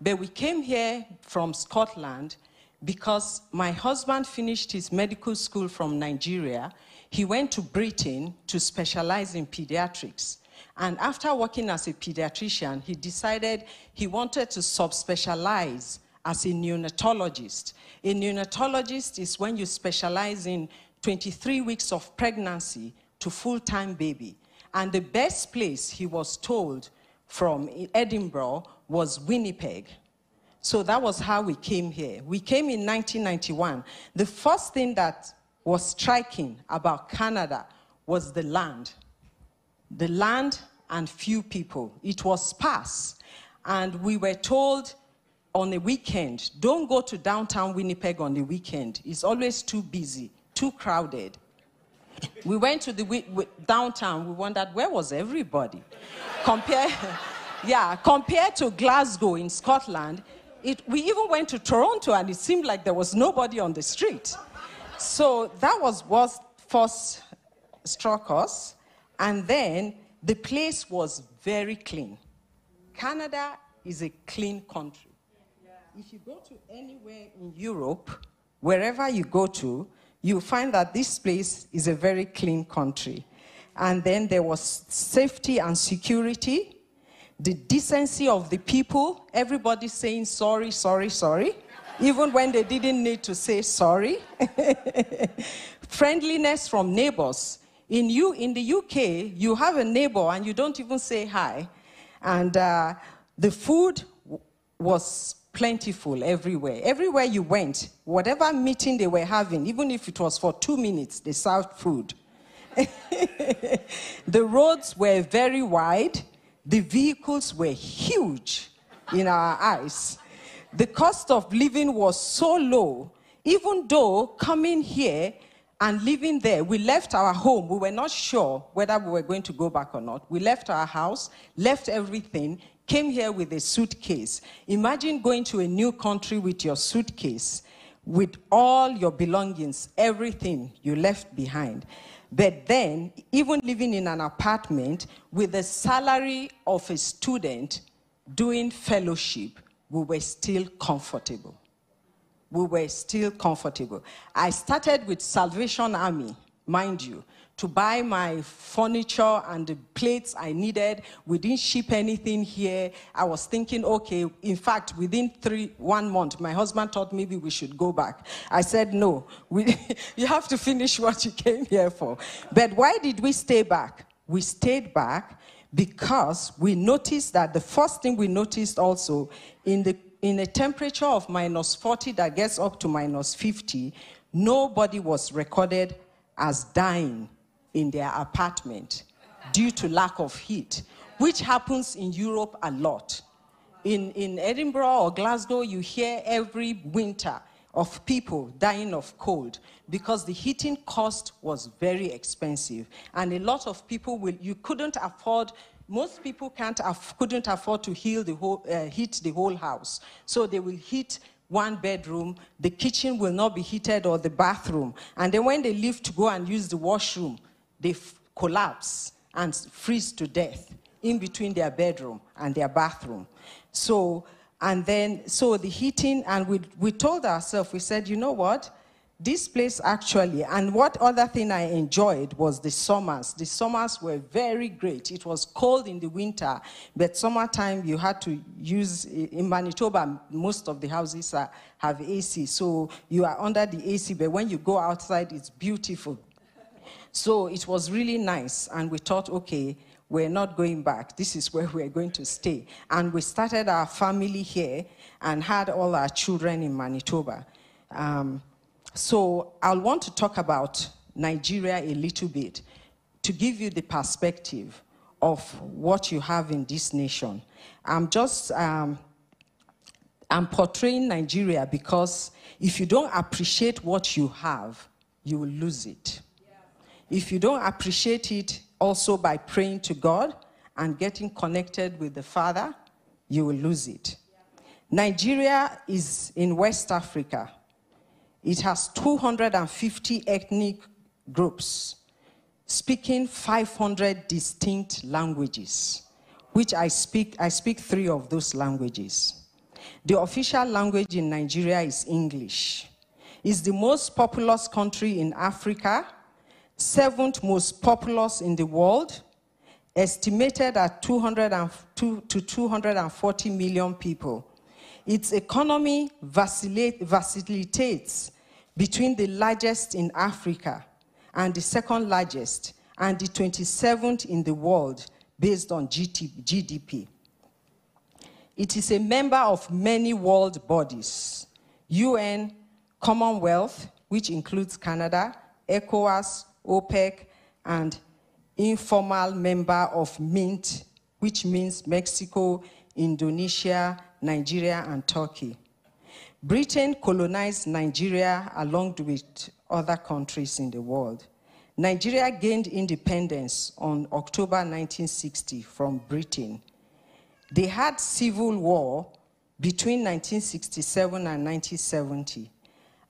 [0.00, 2.36] But we came here from Scotland
[2.84, 6.72] because my husband finished his medical school from Nigeria.
[7.10, 10.38] He went to Britain to specialize in pediatrics.
[10.76, 17.74] And after working as a pediatrician, he decided he wanted to subspecialize as a neonatologist.
[18.04, 20.68] A neonatologist is when you specialize in
[21.02, 24.36] 23 weeks of pregnancy to full time baby.
[24.74, 26.90] And the best place he was told
[27.26, 29.88] from Edinburgh was Winnipeg.
[30.60, 32.22] So that was how we came here.
[32.24, 33.82] We came in 1991.
[34.14, 35.32] The first thing that
[35.64, 37.66] was striking about Canada
[38.06, 38.92] was the land.
[39.96, 41.92] The land and few people.
[42.02, 43.16] It was sparse.
[43.64, 44.94] And we were told
[45.54, 49.00] on a weekend, don't go to downtown Winnipeg on the weekend.
[49.04, 51.36] It's always too busy, too crowded.
[52.44, 55.82] We went to the downtown, we wondered where was everybody?
[56.44, 56.88] Compare,
[57.66, 60.22] yeah, compared to Glasgow in Scotland,
[60.62, 63.82] It, we even went to Toronto and it seemed like there was nobody on the
[63.82, 64.36] street.
[64.96, 66.30] So that was what
[66.68, 67.22] first
[67.84, 68.76] struck us.
[69.18, 72.18] And then the place was very clean.
[72.94, 75.10] Canada is a clean country.
[75.98, 78.10] If you go to anywhere in Europe,
[78.60, 79.86] wherever you go to,
[80.22, 83.26] you find that this place is a very clean country.
[83.76, 86.76] And then there was safety and security,
[87.38, 91.56] the decency of the people, everybody saying sorry, sorry, sorry,
[92.00, 94.18] even when they didn't need to say sorry.
[95.88, 97.58] Friendliness from neighbors.
[97.92, 101.68] In, you, in the UK, you have a neighbor and you don't even say hi.
[102.22, 102.94] And uh,
[103.36, 104.02] the food
[104.78, 106.80] was plentiful everywhere.
[106.84, 111.20] Everywhere you went, whatever meeting they were having, even if it was for two minutes,
[111.20, 112.14] they served food.
[112.74, 116.18] the roads were very wide,
[116.64, 118.70] the vehicles were huge
[119.12, 120.16] in our eyes.
[120.72, 123.12] The cost of living was so low,
[123.44, 125.34] even though coming here
[125.82, 127.66] and living there, we left our home.
[127.66, 130.30] We were not sure whether we were going to go back or not.
[130.30, 134.42] We left our house, left everything, came here with a suitcase.
[134.68, 137.62] Imagine going to a new country with your suitcase,
[138.06, 141.84] with all your belongings, everything you left behind.
[142.30, 147.80] But then, even living in an apartment with the salary of a student
[148.36, 149.58] doing fellowship,
[149.90, 151.58] we were still comfortable.
[152.52, 154.04] We were still comfortable.
[154.34, 156.36] I started with Salvation Army,
[156.66, 157.24] mind you
[157.56, 161.02] to buy my furniture and the plates I needed.
[161.26, 162.90] We didn't ship anything here.
[163.14, 167.50] I was thinking, okay, in fact, within three, one month, my husband thought maybe we
[167.50, 168.26] should go back.
[168.50, 169.76] I said, no, we,
[170.16, 172.18] you have to finish what you came here for.
[172.52, 174.06] But why did we stay back?
[174.26, 175.40] We stayed back
[175.74, 179.30] because we noticed that the first thing we noticed also
[179.64, 183.92] in the in a temperature of minus 40 that gets up to minus 50,
[184.32, 185.96] nobody was recorded
[186.38, 187.28] as dying
[187.74, 189.02] in their apartment
[189.52, 190.82] due to lack of heat,
[191.18, 193.20] which happens in Europe a lot.
[193.84, 197.40] In, in Edinburgh or Glasgow, you hear every winter
[197.74, 199.58] of people dying of cold
[199.90, 202.88] because the heating cost was very expensive.
[203.14, 205.52] And a lot of people will, you couldn't afford
[205.92, 206.80] most people can't
[207.18, 210.00] couldn't afford to the whole, uh, heat the whole house.
[210.24, 211.18] So they will heat
[211.48, 214.94] one bedroom, the kitchen will not be heated or the bathroom.
[215.18, 217.38] And then when they leave to go and use the washroom,
[217.78, 217.94] they
[218.34, 223.26] collapse and freeze to death in between their bedroom and their bathroom.
[223.70, 224.24] So,
[224.62, 228.74] and then, so the heating, and we, we told ourselves, we said, you know what?
[229.22, 233.32] This place actually, and what other thing I enjoyed was the summers.
[233.34, 235.12] The summers were very great.
[235.12, 236.60] It was cold in the winter,
[236.96, 241.48] but summertime you had to use, in Manitoba, most of the houses are,
[241.78, 242.46] have AC.
[242.46, 246.18] So you are under the AC, but when you go outside, it's beautiful.
[247.12, 249.76] So it was really nice, and we thought, okay,
[250.08, 251.16] we're not going back.
[251.16, 252.66] This is where we're going to stay.
[252.90, 254.84] And we started our family here
[255.20, 257.46] and had all our children in Manitoba.
[257.92, 258.42] Um,
[258.94, 262.62] so I'll want to talk about Nigeria a little bit
[263.22, 264.82] to give you the perspective
[265.20, 267.40] of what you have in this nation.
[267.84, 268.98] I'm just um,
[270.30, 274.88] I'm portraying Nigeria because if you don't appreciate what you have,
[275.24, 276.20] you will lose it.
[277.10, 280.34] If you don't appreciate it also by praying to God
[280.76, 282.74] and getting connected with the Father,
[283.28, 284.16] you will lose it.
[284.90, 287.50] Nigeria is in West Africa.
[288.42, 290.76] It has 250 ethnic
[291.30, 291.96] groups
[292.66, 296.02] speaking 500 distinct languages,
[296.52, 297.36] which I speak.
[297.38, 299.34] I speak three of those languages.
[300.04, 302.88] The official language in Nigeria is English.
[303.44, 306.06] It's the most populous country in Africa
[306.82, 309.22] seventh most populous in the world,
[309.94, 314.46] estimated at 202 to 240 million people.
[315.06, 318.30] Its economy vacillates
[318.76, 320.84] between the largest in Africa
[321.34, 325.06] and the second largest, and the 27th in the world
[325.40, 327.08] based on GDP.
[328.56, 331.46] It is a member of many world bodies
[331.88, 332.54] UN,
[333.00, 335.34] Commonwealth, which includes Canada,
[335.68, 337.26] ECOWAS, OPEC,
[337.64, 337.98] and
[338.56, 340.84] informal member of MINT,
[341.18, 342.62] which means Mexico,
[342.94, 345.56] Indonesia, Nigeria, and Turkey.
[346.42, 351.26] Britain colonized Nigeria along with other countries in the world.
[351.76, 356.60] Nigeria gained independence on October 1960 from Britain.
[357.50, 359.06] They had civil war
[359.60, 362.50] between 1967 and 1970.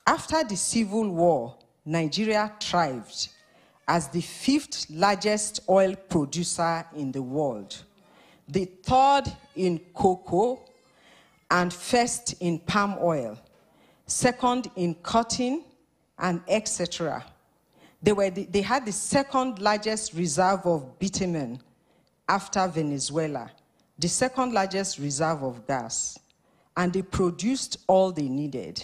[0.07, 3.29] After the Civil War, Nigeria thrived
[3.89, 7.77] as the fifth largest oil producer in the world,
[8.49, 9.25] the third
[9.57, 10.61] in cocoa,
[11.53, 13.39] and first in palm oil,
[14.07, 15.63] second in cotton,
[16.19, 17.23] and etc.
[18.03, 21.61] They, were the, they had the second largest reserve of bitumen
[22.27, 23.51] after Venezuela,
[23.99, 26.19] the second largest reserve of gas,
[26.75, 28.83] and they produced all they needed.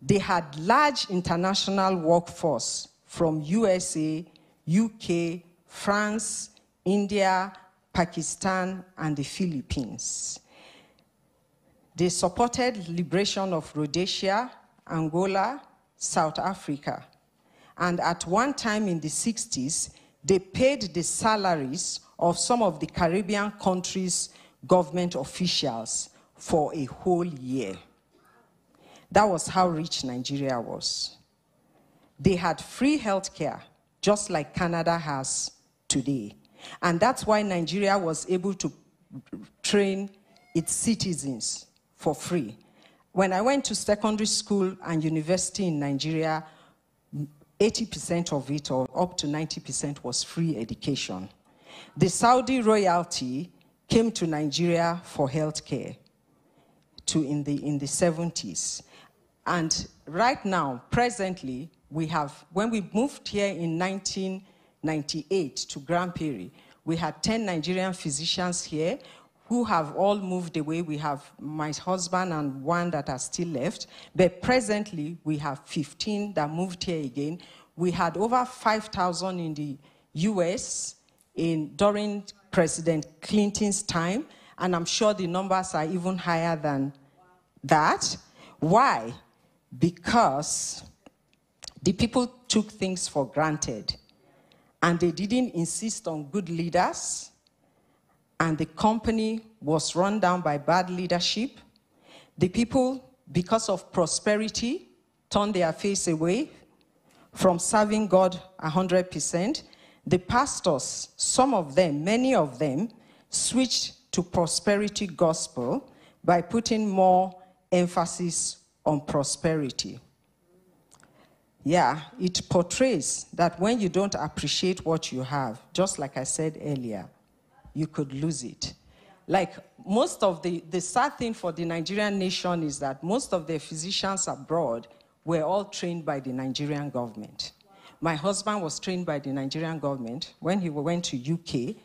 [0.00, 4.24] They had large international workforce from USA,
[4.72, 6.50] UK, France,
[6.84, 7.52] India,
[7.92, 10.38] Pakistan, and the Philippines.
[11.98, 14.52] They supported liberation of Rhodesia,
[14.88, 15.60] Angola,
[15.96, 17.04] South Africa.
[17.76, 19.90] And at one time in the 60s,
[20.24, 24.28] they paid the salaries of some of the Caribbean countries'
[24.64, 27.74] government officials for a whole year.
[29.10, 31.16] That was how rich Nigeria was.
[32.20, 33.60] They had free health care,
[34.00, 35.50] just like Canada has
[35.88, 36.36] today.
[36.80, 38.72] And that's why Nigeria was able to
[39.64, 40.10] train
[40.54, 41.64] its citizens
[41.98, 42.56] for free.
[43.12, 46.44] When I went to secondary school and university in Nigeria,
[47.60, 51.28] 80% of it, or up to 90%, was free education.
[51.96, 53.50] The Saudi royalty
[53.88, 55.96] came to Nigeria for health care
[57.06, 58.82] to in the, in the 70s.
[59.46, 66.52] And right now, presently, we have, when we moved here in 1998 to Grande Prairie,
[66.84, 68.98] we had 10 Nigerian physicians here
[69.48, 70.82] who have all moved away.
[70.82, 73.86] We have my husband and one that are still left.
[74.14, 77.40] But presently, we have 15 that moved here again.
[77.74, 79.78] We had over 5,000 in the
[80.12, 80.96] US
[81.34, 84.26] in, during President Clinton's time,
[84.58, 86.92] and I'm sure the numbers are even higher than
[87.64, 88.16] that.
[88.58, 89.14] Why?
[89.78, 90.82] Because
[91.82, 93.96] the people took things for granted
[94.82, 97.30] and they didn't insist on good leaders,
[98.40, 101.58] and the company was run down by bad leadership.
[102.36, 104.88] The people, because of prosperity,
[105.28, 106.50] turned their face away
[107.34, 109.62] from serving God 100%.
[110.06, 112.88] The pastors, some of them, many of them,
[113.28, 115.90] switched to prosperity gospel
[116.24, 117.34] by putting more
[117.70, 120.00] emphasis on prosperity.
[121.64, 126.58] Yeah, it portrays that when you don't appreciate what you have, just like I said
[126.62, 127.06] earlier,
[127.74, 128.74] you could lose it.
[129.26, 129.54] Like
[129.86, 133.58] most of the, the sad thing for the Nigerian nation is that most of the
[133.58, 134.88] physicians abroad
[135.24, 137.52] were all trained by the Nigerian government.
[138.00, 140.32] My husband was trained by the Nigerian government.
[140.40, 141.76] When he went to UK,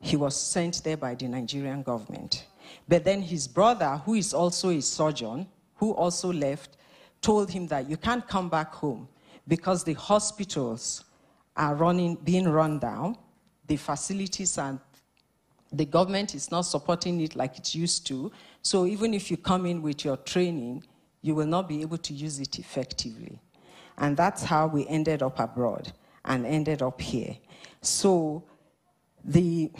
[0.00, 2.46] he was sent there by the Nigerian government.
[2.88, 5.46] But then his brother, who is also a surgeon,
[5.76, 6.76] who also left,
[7.20, 9.08] told him that you can't come back home
[9.46, 11.04] because the hospitals
[11.56, 13.16] are running, being run down,
[13.66, 14.78] the facilities and
[15.76, 18.30] the government is not supporting it like it used to.
[18.62, 20.84] So even if you come in with your training,
[21.22, 23.40] you will not be able to use it effectively.
[23.98, 25.92] And that's how we ended up abroad
[26.24, 27.36] and ended up here.
[27.80, 28.44] So
[29.24, 29.70] the,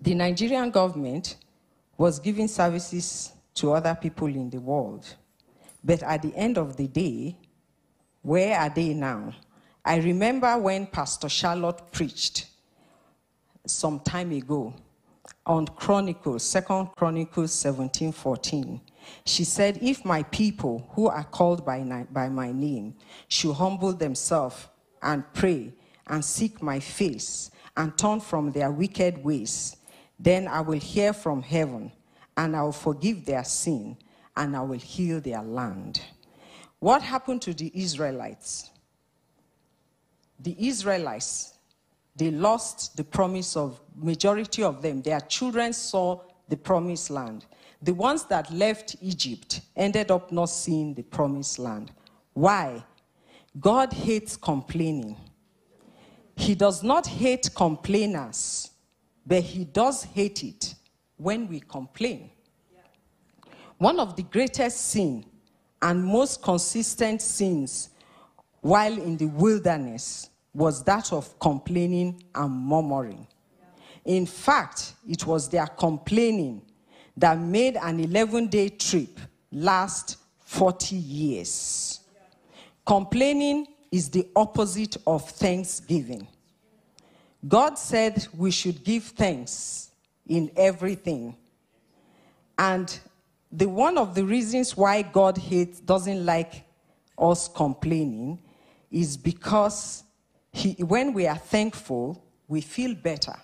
[0.00, 1.36] the Nigerian government
[1.96, 5.06] was giving services to other people in the world.
[5.84, 7.36] But at the end of the day,
[8.22, 9.32] where are they now?
[9.84, 12.47] I remember when Pastor Charlotte preached
[13.70, 14.74] some time ago
[15.46, 18.80] on Chronicles, Second Chronicles 17 14.
[19.24, 22.94] She said, If my people who are called by, by my name
[23.28, 24.66] should humble themselves
[25.02, 25.72] and pray
[26.06, 29.76] and seek my face and turn from their wicked ways,
[30.18, 31.92] then I will hear from heaven
[32.36, 33.96] and I will forgive their sin
[34.36, 36.00] and I will heal their land.
[36.78, 38.70] What happened to the Israelites?
[40.40, 41.57] The Israelites,
[42.18, 45.02] they lost the promise of majority of them.
[45.02, 47.46] Their children saw the promised land.
[47.80, 51.92] The ones that left Egypt ended up not seeing the promised land.
[52.32, 52.84] Why?
[53.60, 55.16] God hates complaining.
[56.36, 58.70] He does not hate complainers,
[59.24, 60.74] but he does hate it
[61.16, 62.30] when we complain.
[63.78, 65.24] One of the greatest sin
[65.80, 67.90] and most consistent sins
[68.60, 73.24] while in the wilderness was that of complaining and murmuring.
[74.04, 76.62] In fact, it was their complaining
[77.16, 79.20] that made an 11 day trip
[79.52, 82.00] last 40 years.
[82.84, 86.26] Complaining is the opposite of thanksgiving.
[87.46, 89.90] God said we should give thanks
[90.26, 91.36] in everything.
[92.58, 92.98] And
[93.52, 96.64] the one of the reasons why God hates, doesn't like
[97.16, 98.40] us complaining
[98.90, 100.02] is because
[100.52, 103.34] he, when we are thankful, we feel better.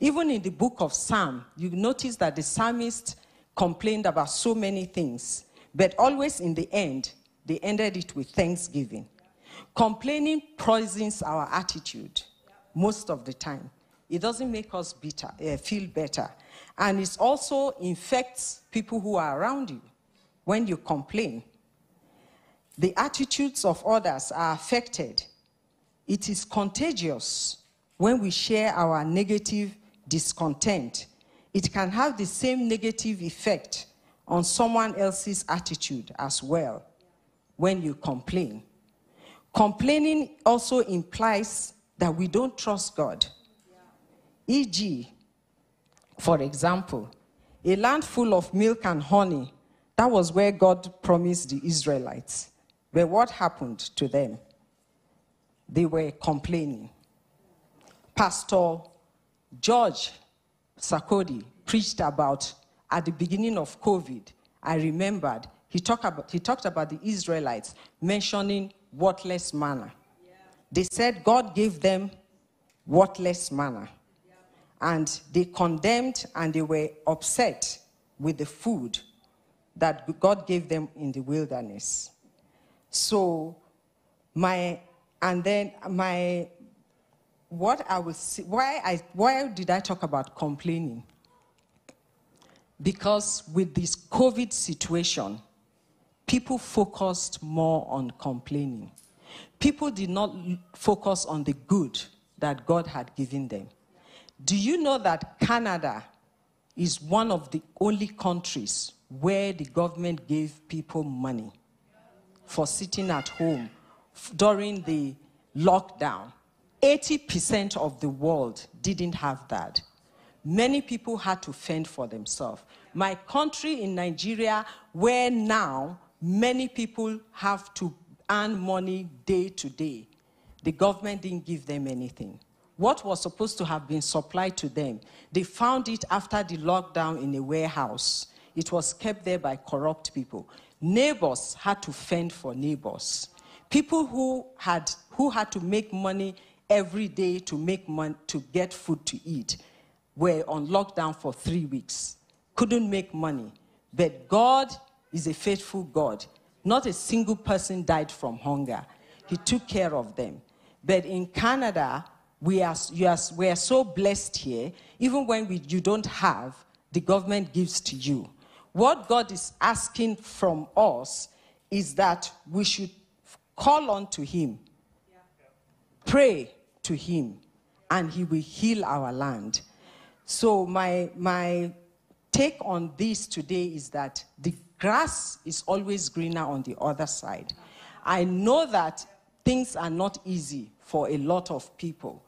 [0.00, 3.16] Even in the book of Psalm, you notice that the psalmist
[3.56, 7.12] complained about so many things, but always in the end,
[7.46, 9.08] they ended it with thanksgiving.
[9.74, 12.22] Complaining poisons our attitude
[12.74, 13.70] most of the time.
[14.08, 16.28] It doesn't make us bitter, uh, feel better.
[16.76, 19.80] And it also infects people who are around you
[20.44, 21.42] when you complain.
[22.76, 25.24] The attitudes of others are affected.
[26.06, 27.58] It is contagious
[27.96, 29.74] when we share our negative
[30.08, 31.06] discontent.
[31.52, 33.86] It can have the same negative effect
[34.26, 36.84] on someone else's attitude as well
[37.56, 38.62] when you complain.
[39.54, 43.24] Complaining also implies that we don't trust God.
[44.46, 45.12] E.g.,
[46.18, 47.10] for example,
[47.64, 49.52] a land full of milk and honey,
[49.96, 52.50] that was where God promised the Israelites.
[52.92, 54.38] But what happened to them?
[55.68, 56.90] They were complaining.
[58.14, 58.78] Pastor
[59.60, 60.12] George
[60.78, 62.52] Sarkodie preached about
[62.90, 64.22] at the beginning of COVID.
[64.62, 69.92] I remembered he talked about, he talked about the Israelites mentioning worthless manna.
[70.70, 72.10] They said God gave them
[72.86, 73.88] worthless manna.
[74.80, 77.78] And they condemned and they were upset
[78.18, 78.98] with the food
[79.76, 82.10] that God gave them in the wilderness.
[82.90, 83.56] So,
[84.34, 84.78] my,
[85.24, 86.46] and then my,
[87.48, 91.02] what I will see, why, I, why did I talk about complaining?
[92.82, 95.40] Because with this COVID situation,
[96.26, 98.92] people focused more on complaining.
[99.58, 100.36] People did not
[100.74, 101.98] focus on the good
[102.36, 103.70] that God had given them.
[104.44, 106.04] Do you know that Canada
[106.76, 111.50] is one of the only countries where the government gave people money
[112.44, 113.70] for sitting at home
[114.36, 115.14] during the
[115.56, 116.32] lockdown?
[116.82, 119.80] 80% of the world didn't have that.
[120.44, 122.62] Many people had to fend for themselves.
[122.92, 127.94] My country in Nigeria, where now Many people have to
[128.30, 130.08] earn money day to day.
[130.62, 132.40] The government didn't give them anything.
[132.78, 135.00] What was supposed to have been supplied to them,
[135.30, 138.28] they found it after the lockdown in a warehouse.
[138.56, 140.48] It was kept there by corrupt people.
[140.80, 143.28] Neighbors had to fend for neighbors.
[143.74, 146.36] People who had, who had to make money
[146.70, 149.56] every day to make money to get food to eat
[150.14, 152.18] were on lockdown for three weeks,
[152.54, 153.52] couldn't make money.
[153.92, 154.72] But God
[155.12, 156.24] is a faithful God.
[156.62, 158.86] Not a single person died from hunger.
[159.26, 160.40] He took care of them.
[160.84, 162.04] But in Canada,
[162.40, 164.70] we are, are, we are so blessed here,
[165.00, 166.54] even when we, you don't have,
[166.92, 168.30] the government gives to you.
[168.70, 171.28] What God is asking from us
[171.72, 172.90] is that we should
[173.56, 174.58] call on to Him,
[176.06, 176.50] pray
[176.82, 177.38] to Him,
[177.90, 179.60] and He will heal our land.
[180.26, 181.72] So, my, my
[182.32, 187.52] take on this today is that the grass is always greener on the other side.
[188.04, 189.06] I know that
[189.44, 192.24] things are not easy for a lot of people,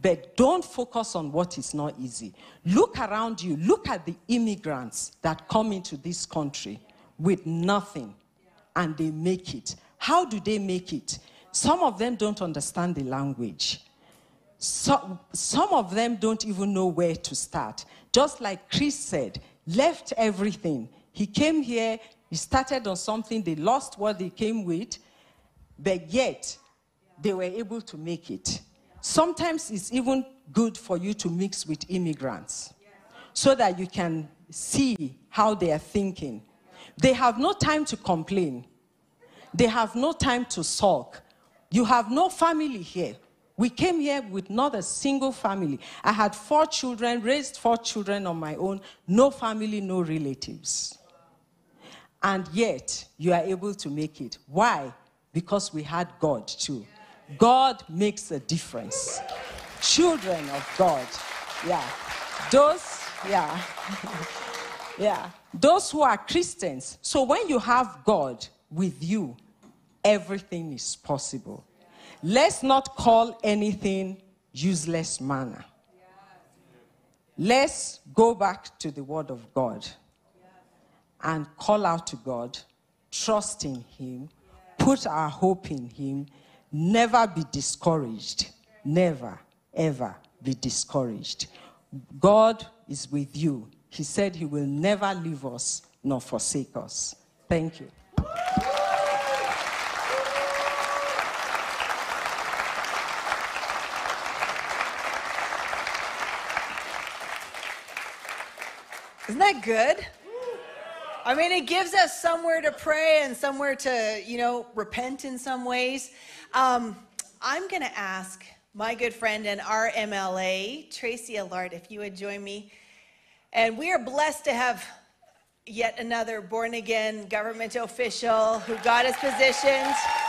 [0.00, 2.32] but don't focus on what is not easy.
[2.64, 6.80] Look around you, look at the immigrants that come into this country
[7.18, 8.14] with nothing
[8.76, 9.74] and they make it.
[9.98, 11.18] How do they make it?
[11.52, 13.82] Some of them don't understand the language.
[14.58, 17.84] So, some of them don't even know where to start.
[18.12, 20.88] Just like Chris said, left everything
[21.18, 21.98] he came here,
[22.30, 24.98] he started on something, they lost what they came with,
[25.76, 26.56] but yet
[27.20, 28.60] they were able to make it.
[29.00, 32.72] Sometimes it's even good for you to mix with immigrants
[33.32, 36.40] so that you can see how they are thinking.
[36.96, 38.64] They have no time to complain,
[39.54, 41.22] they have no time to sulk.
[41.70, 43.16] You have no family here.
[43.56, 45.80] We came here with not a single family.
[46.04, 50.98] I had four children, raised four children on my own, no family, no relatives
[52.22, 54.38] and yet you are able to make it.
[54.46, 54.92] Why?
[55.32, 56.86] Because we had God too.
[57.36, 59.20] God makes a difference.
[59.80, 61.06] Children of God.
[61.66, 61.84] Yeah.
[62.50, 63.60] Those, yeah.
[64.98, 65.30] yeah.
[65.54, 66.98] Those who are Christians.
[67.02, 69.36] So when you have God with you,
[70.04, 71.64] everything is possible.
[72.22, 74.20] Let's not call anything
[74.52, 75.64] useless manna.
[77.36, 79.86] Let's go back to the Word of God
[81.22, 82.58] and call out to God,
[83.10, 84.28] trust in Him,
[84.76, 86.26] put our hope in Him,
[86.72, 88.50] never be discouraged.
[88.84, 89.38] Never,
[89.74, 91.46] ever be discouraged.
[92.18, 97.14] God is with you He said He will never leave us nor forsake us.
[97.48, 97.90] Thank you.
[109.28, 110.06] Isn't that good?
[111.24, 115.38] I mean, it gives us somewhere to pray and somewhere to, you know, repent in
[115.38, 116.10] some ways.
[116.52, 116.96] Um,
[117.40, 118.44] I'm going to ask
[118.74, 122.72] my good friend and our MLA, Tracy Allard, if you would join me.
[123.54, 124.84] And we are blessed to have
[125.64, 130.27] yet another born again government official who got us positioned.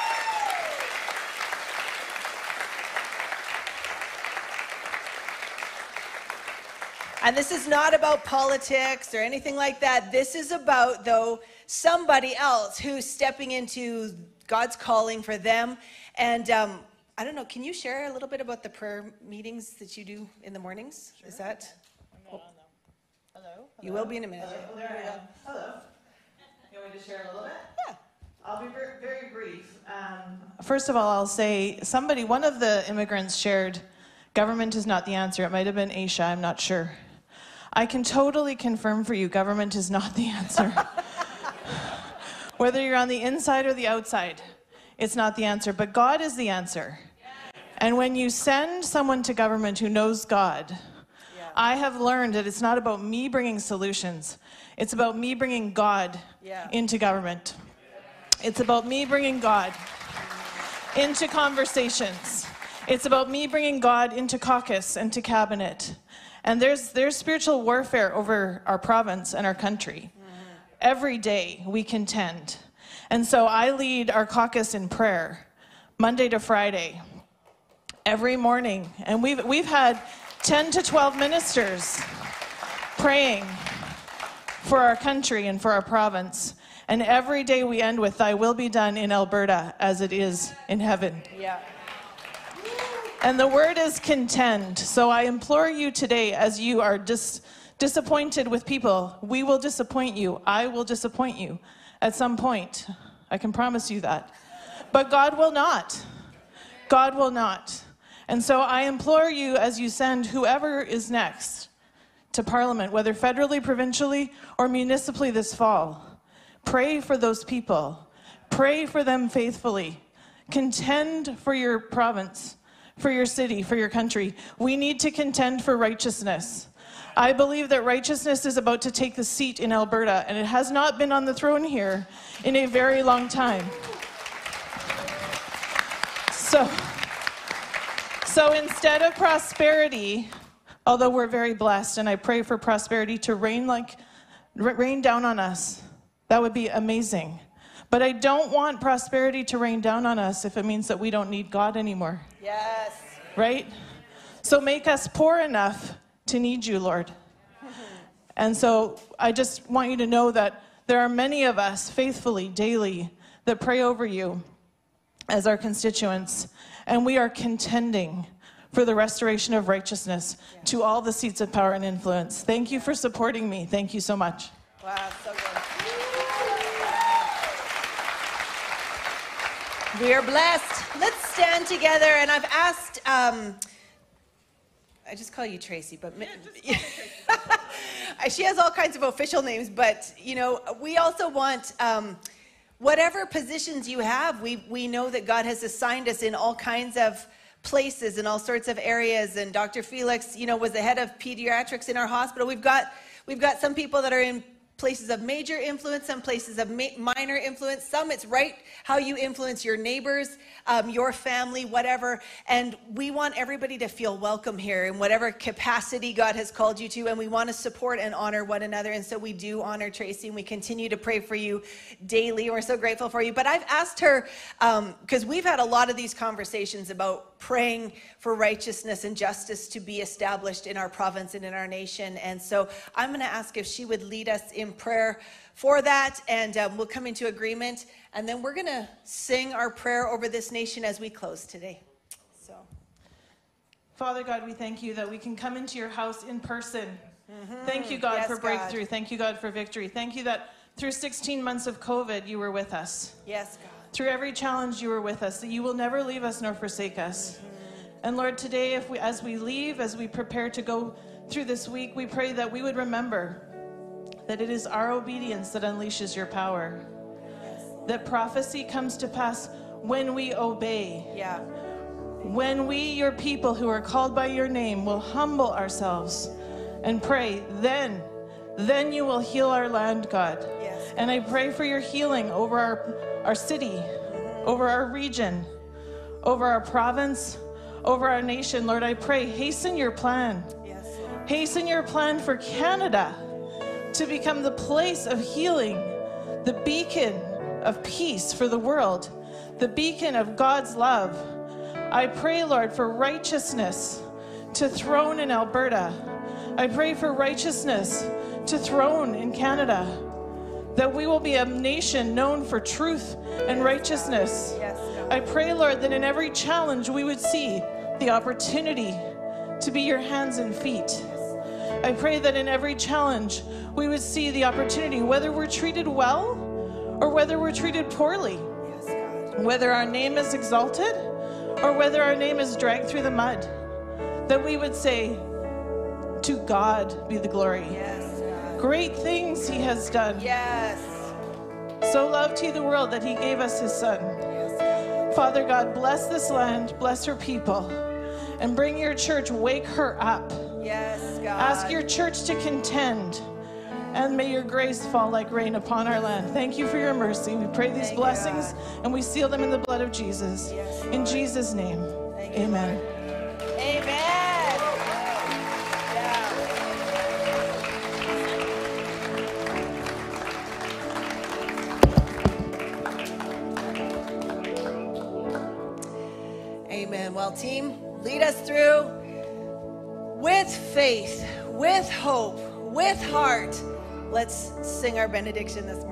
[7.22, 10.12] And this is not about politics or anything like that.
[10.12, 14.14] This is about, though, somebody else who's stepping into
[14.48, 15.78] God's calling for them.
[16.16, 16.80] And um,
[17.18, 20.06] I don't know, can you share a little bit about the prayer meetings that you
[20.06, 21.14] do in the mornings?
[21.28, 21.72] Is that?
[22.26, 22.42] Hello.
[23.82, 24.48] You will be in a minute.
[24.76, 25.20] There I am.
[25.46, 25.74] Hello.
[26.72, 27.54] You want me to share a little bit?
[27.88, 27.96] Yeah.
[28.46, 29.78] I'll be very, very brief.
[29.88, 33.80] Um, First of all, I'll say somebody, one of the immigrants shared,
[34.34, 35.44] government is not the answer.
[35.44, 36.92] It might have been Aisha, I'm not sure.
[37.74, 40.74] I can totally confirm for you, government is not the answer.
[42.58, 44.42] Whether you're on the inside or the outside,
[44.98, 45.72] it's not the answer.
[45.72, 47.00] But God is the answer.
[47.78, 50.78] And when you send someone to government who knows God,
[51.56, 54.38] I have learned that it's not about me bringing solutions.
[54.78, 56.68] It's about me bringing God Yeah.
[56.72, 57.54] into government.
[58.42, 59.74] It's about me bringing God
[60.96, 62.46] into conversations.
[62.88, 65.96] It's about me bringing God into caucus and to cabinet.
[66.44, 70.12] And there's, there's spiritual warfare over our province and our country.
[70.82, 72.58] Every day we contend.
[73.10, 75.46] And so I lead our caucus in prayer,
[75.98, 77.02] Monday to Friday,
[78.06, 78.92] every morning.
[79.06, 80.02] And we've, we've had
[80.44, 82.00] 10 to 12 ministers
[82.98, 83.46] praying
[84.64, 86.54] for our country and for our province.
[86.88, 90.54] And every day we end with, Thy will be done in Alberta as it is
[90.70, 91.22] in heaven.
[91.38, 91.60] Yeah.
[93.22, 94.80] And the word is contend.
[94.80, 97.42] So I implore you today, as you are dis-
[97.78, 100.42] disappointed with people, we will disappoint you.
[100.48, 101.60] I will disappoint you
[102.02, 102.88] at some point.
[103.30, 104.34] I can promise you that.
[104.94, 106.02] But God will not.
[106.88, 107.84] God will not.
[108.30, 111.68] And so I implore you, as you send whoever is next
[112.32, 116.22] to Parliament, whether federally, provincially, or municipally this fall,
[116.64, 118.08] pray for those people.
[118.50, 120.00] Pray for them faithfully.
[120.50, 122.56] Contend for your province
[123.00, 124.36] for your city, for your country.
[124.58, 126.68] We need to contend for righteousness.
[127.16, 130.72] I believe that righteousness is about to take the seat in Alberta, and it has
[130.72, 132.08] not been on the throne here
[132.44, 133.66] in a very long time.
[136.32, 136.70] So,
[138.26, 140.30] so instead of prosperity,
[140.86, 143.98] although we're very blessed, and I pray for prosperity to rain like
[144.56, 145.82] rain down on us,
[146.28, 147.40] that would be amazing.
[147.90, 151.10] But I don't want prosperity to rain down on us if it means that we
[151.10, 153.02] don't need God anymore Yes.
[153.36, 153.68] right?
[154.42, 155.94] So make us poor enough
[156.28, 157.12] to need you, Lord.
[158.38, 162.48] And so I just want you to know that there are many of us faithfully,
[162.48, 163.10] daily,
[163.44, 164.42] that pray over you
[165.28, 166.48] as our constituents,
[166.88, 168.26] and we are contending
[168.72, 172.42] for the restoration of righteousness to all the seats of power and influence.
[172.42, 173.66] Thank you for supporting me.
[173.66, 174.50] Thank you so much.
[174.84, 175.79] Wow, so good.
[179.98, 180.86] We are blessed.
[181.00, 182.06] Let's stand together.
[182.06, 183.56] And I've asked, um,
[185.10, 186.28] I just call you Tracy, but mi-
[188.30, 189.68] she has all kinds of official names.
[189.68, 192.18] But you know, we also want um,
[192.78, 194.42] whatever positions you have.
[194.42, 197.26] We we know that God has assigned us in all kinds of
[197.64, 199.38] places and all sorts of areas.
[199.38, 199.82] And Dr.
[199.82, 202.48] Felix, you know, was the head of pediatrics in our hospital.
[202.48, 202.94] We've got
[203.26, 204.44] we've got some people that are in
[204.80, 207.84] places of major influence, some places of ma- minor influence.
[207.84, 212.22] Some it's right how you influence your neighbors, um, your family, whatever.
[212.48, 216.88] And we want everybody to feel welcome here in whatever capacity God has called you
[216.90, 217.08] to.
[217.08, 218.94] And we want to support and honor one another.
[218.94, 221.62] And so we do honor Tracy and we continue to pray for you
[222.06, 222.50] daily.
[222.50, 223.34] We're so grateful for you.
[223.34, 224.28] But I've asked her,
[225.02, 229.80] because we've had a lot of these conversations about praying for righteousness and justice to
[229.80, 232.18] be established in our province and in our nation.
[232.18, 235.20] And so I'm going to ask if she would lead us in prayer
[235.54, 237.86] for that, and um, we'll come into agreement.
[238.14, 241.82] And then we're going to sing our prayer over this nation as we close today.
[242.42, 242.54] So,
[243.96, 246.88] Father God, we thank you that we can come into your house in person.
[247.66, 248.42] Thank you, God, Yes, for God.
[248.42, 248.86] breakthrough.
[248.86, 249.88] Thank you, God, for victory.
[249.88, 253.14] Thank you that through 16 months of COVID, you were with us.
[253.28, 253.70] yes, God.
[253.92, 256.98] Through every challenge, you were with us, that you will never leave us nor forsake
[257.00, 257.40] us.
[258.04, 260.96] And Lord, today, if we, as we leave, as we prepare to go
[261.30, 263.42] through this week, we pray that we would remember
[264.30, 266.86] that it is our obedience that unleashes your power.
[267.88, 269.50] That prophecy comes to pass
[269.82, 271.04] when we obey.
[271.16, 271.40] Yeah.
[272.22, 276.30] When we, your people who are called by your name, will humble ourselves
[276.84, 278.04] and pray, then,
[278.56, 280.46] then you will heal our land, God.
[280.62, 280.94] Yes.
[280.96, 283.82] And I pray for your healing over our, our city,
[284.46, 285.44] over our region,
[286.22, 287.40] over our province,
[287.84, 288.68] over our nation.
[288.68, 290.44] Lord, I pray, hasten your plan.
[290.64, 290.86] Yes,
[291.26, 293.16] Hasten your plan for Canada
[293.94, 295.76] to become the place of healing,
[296.46, 297.14] the beacon
[297.64, 299.10] of peace for the world,
[299.60, 301.18] the beacon of God's love.
[301.92, 304.02] I pray, Lord, for righteousness
[304.54, 305.94] to throne in Alberta.
[306.58, 308.08] I pray for righteousness
[308.48, 309.86] to throne in Canada.
[310.76, 313.16] That we will be a nation known for truth
[313.48, 314.56] and righteousness.
[314.58, 314.80] Yes,
[315.10, 317.62] I pray, Lord, that in every challenge we would see
[318.00, 318.96] the opportunity
[319.62, 321.04] to be your hands and feet.
[321.84, 323.42] I pray that in every challenge
[323.76, 326.38] we would see the opportunity, whether we're treated well
[327.00, 328.38] or whether we're treated poorly,
[329.44, 330.96] whether our name is exalted
[331.64, 333.42] or whether our name is dragged through the mud,
[334.28, 335.18] that we would say,
[336.24, 337.66] To God be the glory.
[337.72, 338.22] Yes,
[338.60, 340.20] Great things He has done.
[340.22, 341.14] Yes.
[341.94, 344.00] So loved He the world that He gave us His Son.
[344.02, 345.16] Yes.
[345.16, 347.68] Father God, bless this land, bless her people,
[348.40, 350.32] and bring your church, wake her up.
[350.62, 351.40] Yes, God.
[351.42, 353.22] Ask your church to contend,
[353.94, 356.32] and may your grace fall like rain upon our land.
[356.32, 357.36] Thank you for your mercy.
[357.36, 360.52] We pray these Thank you, blessings, and we seal them in the blood of Jesus.
[360.54, 361.84] Yes, in Jesus' name,
[362.16, 362.82] Thank you, amen.
[363.60, 364.60] Amen.
[365.94, 366.56] Yeah.
[376.70, 377.14] Amen.
[377.14, 378.99] Well, team, lead us through
[380.20, 383.60] with faith, with hope, with heart.
[384.12, 385.89] Let's sing our benediction this morning.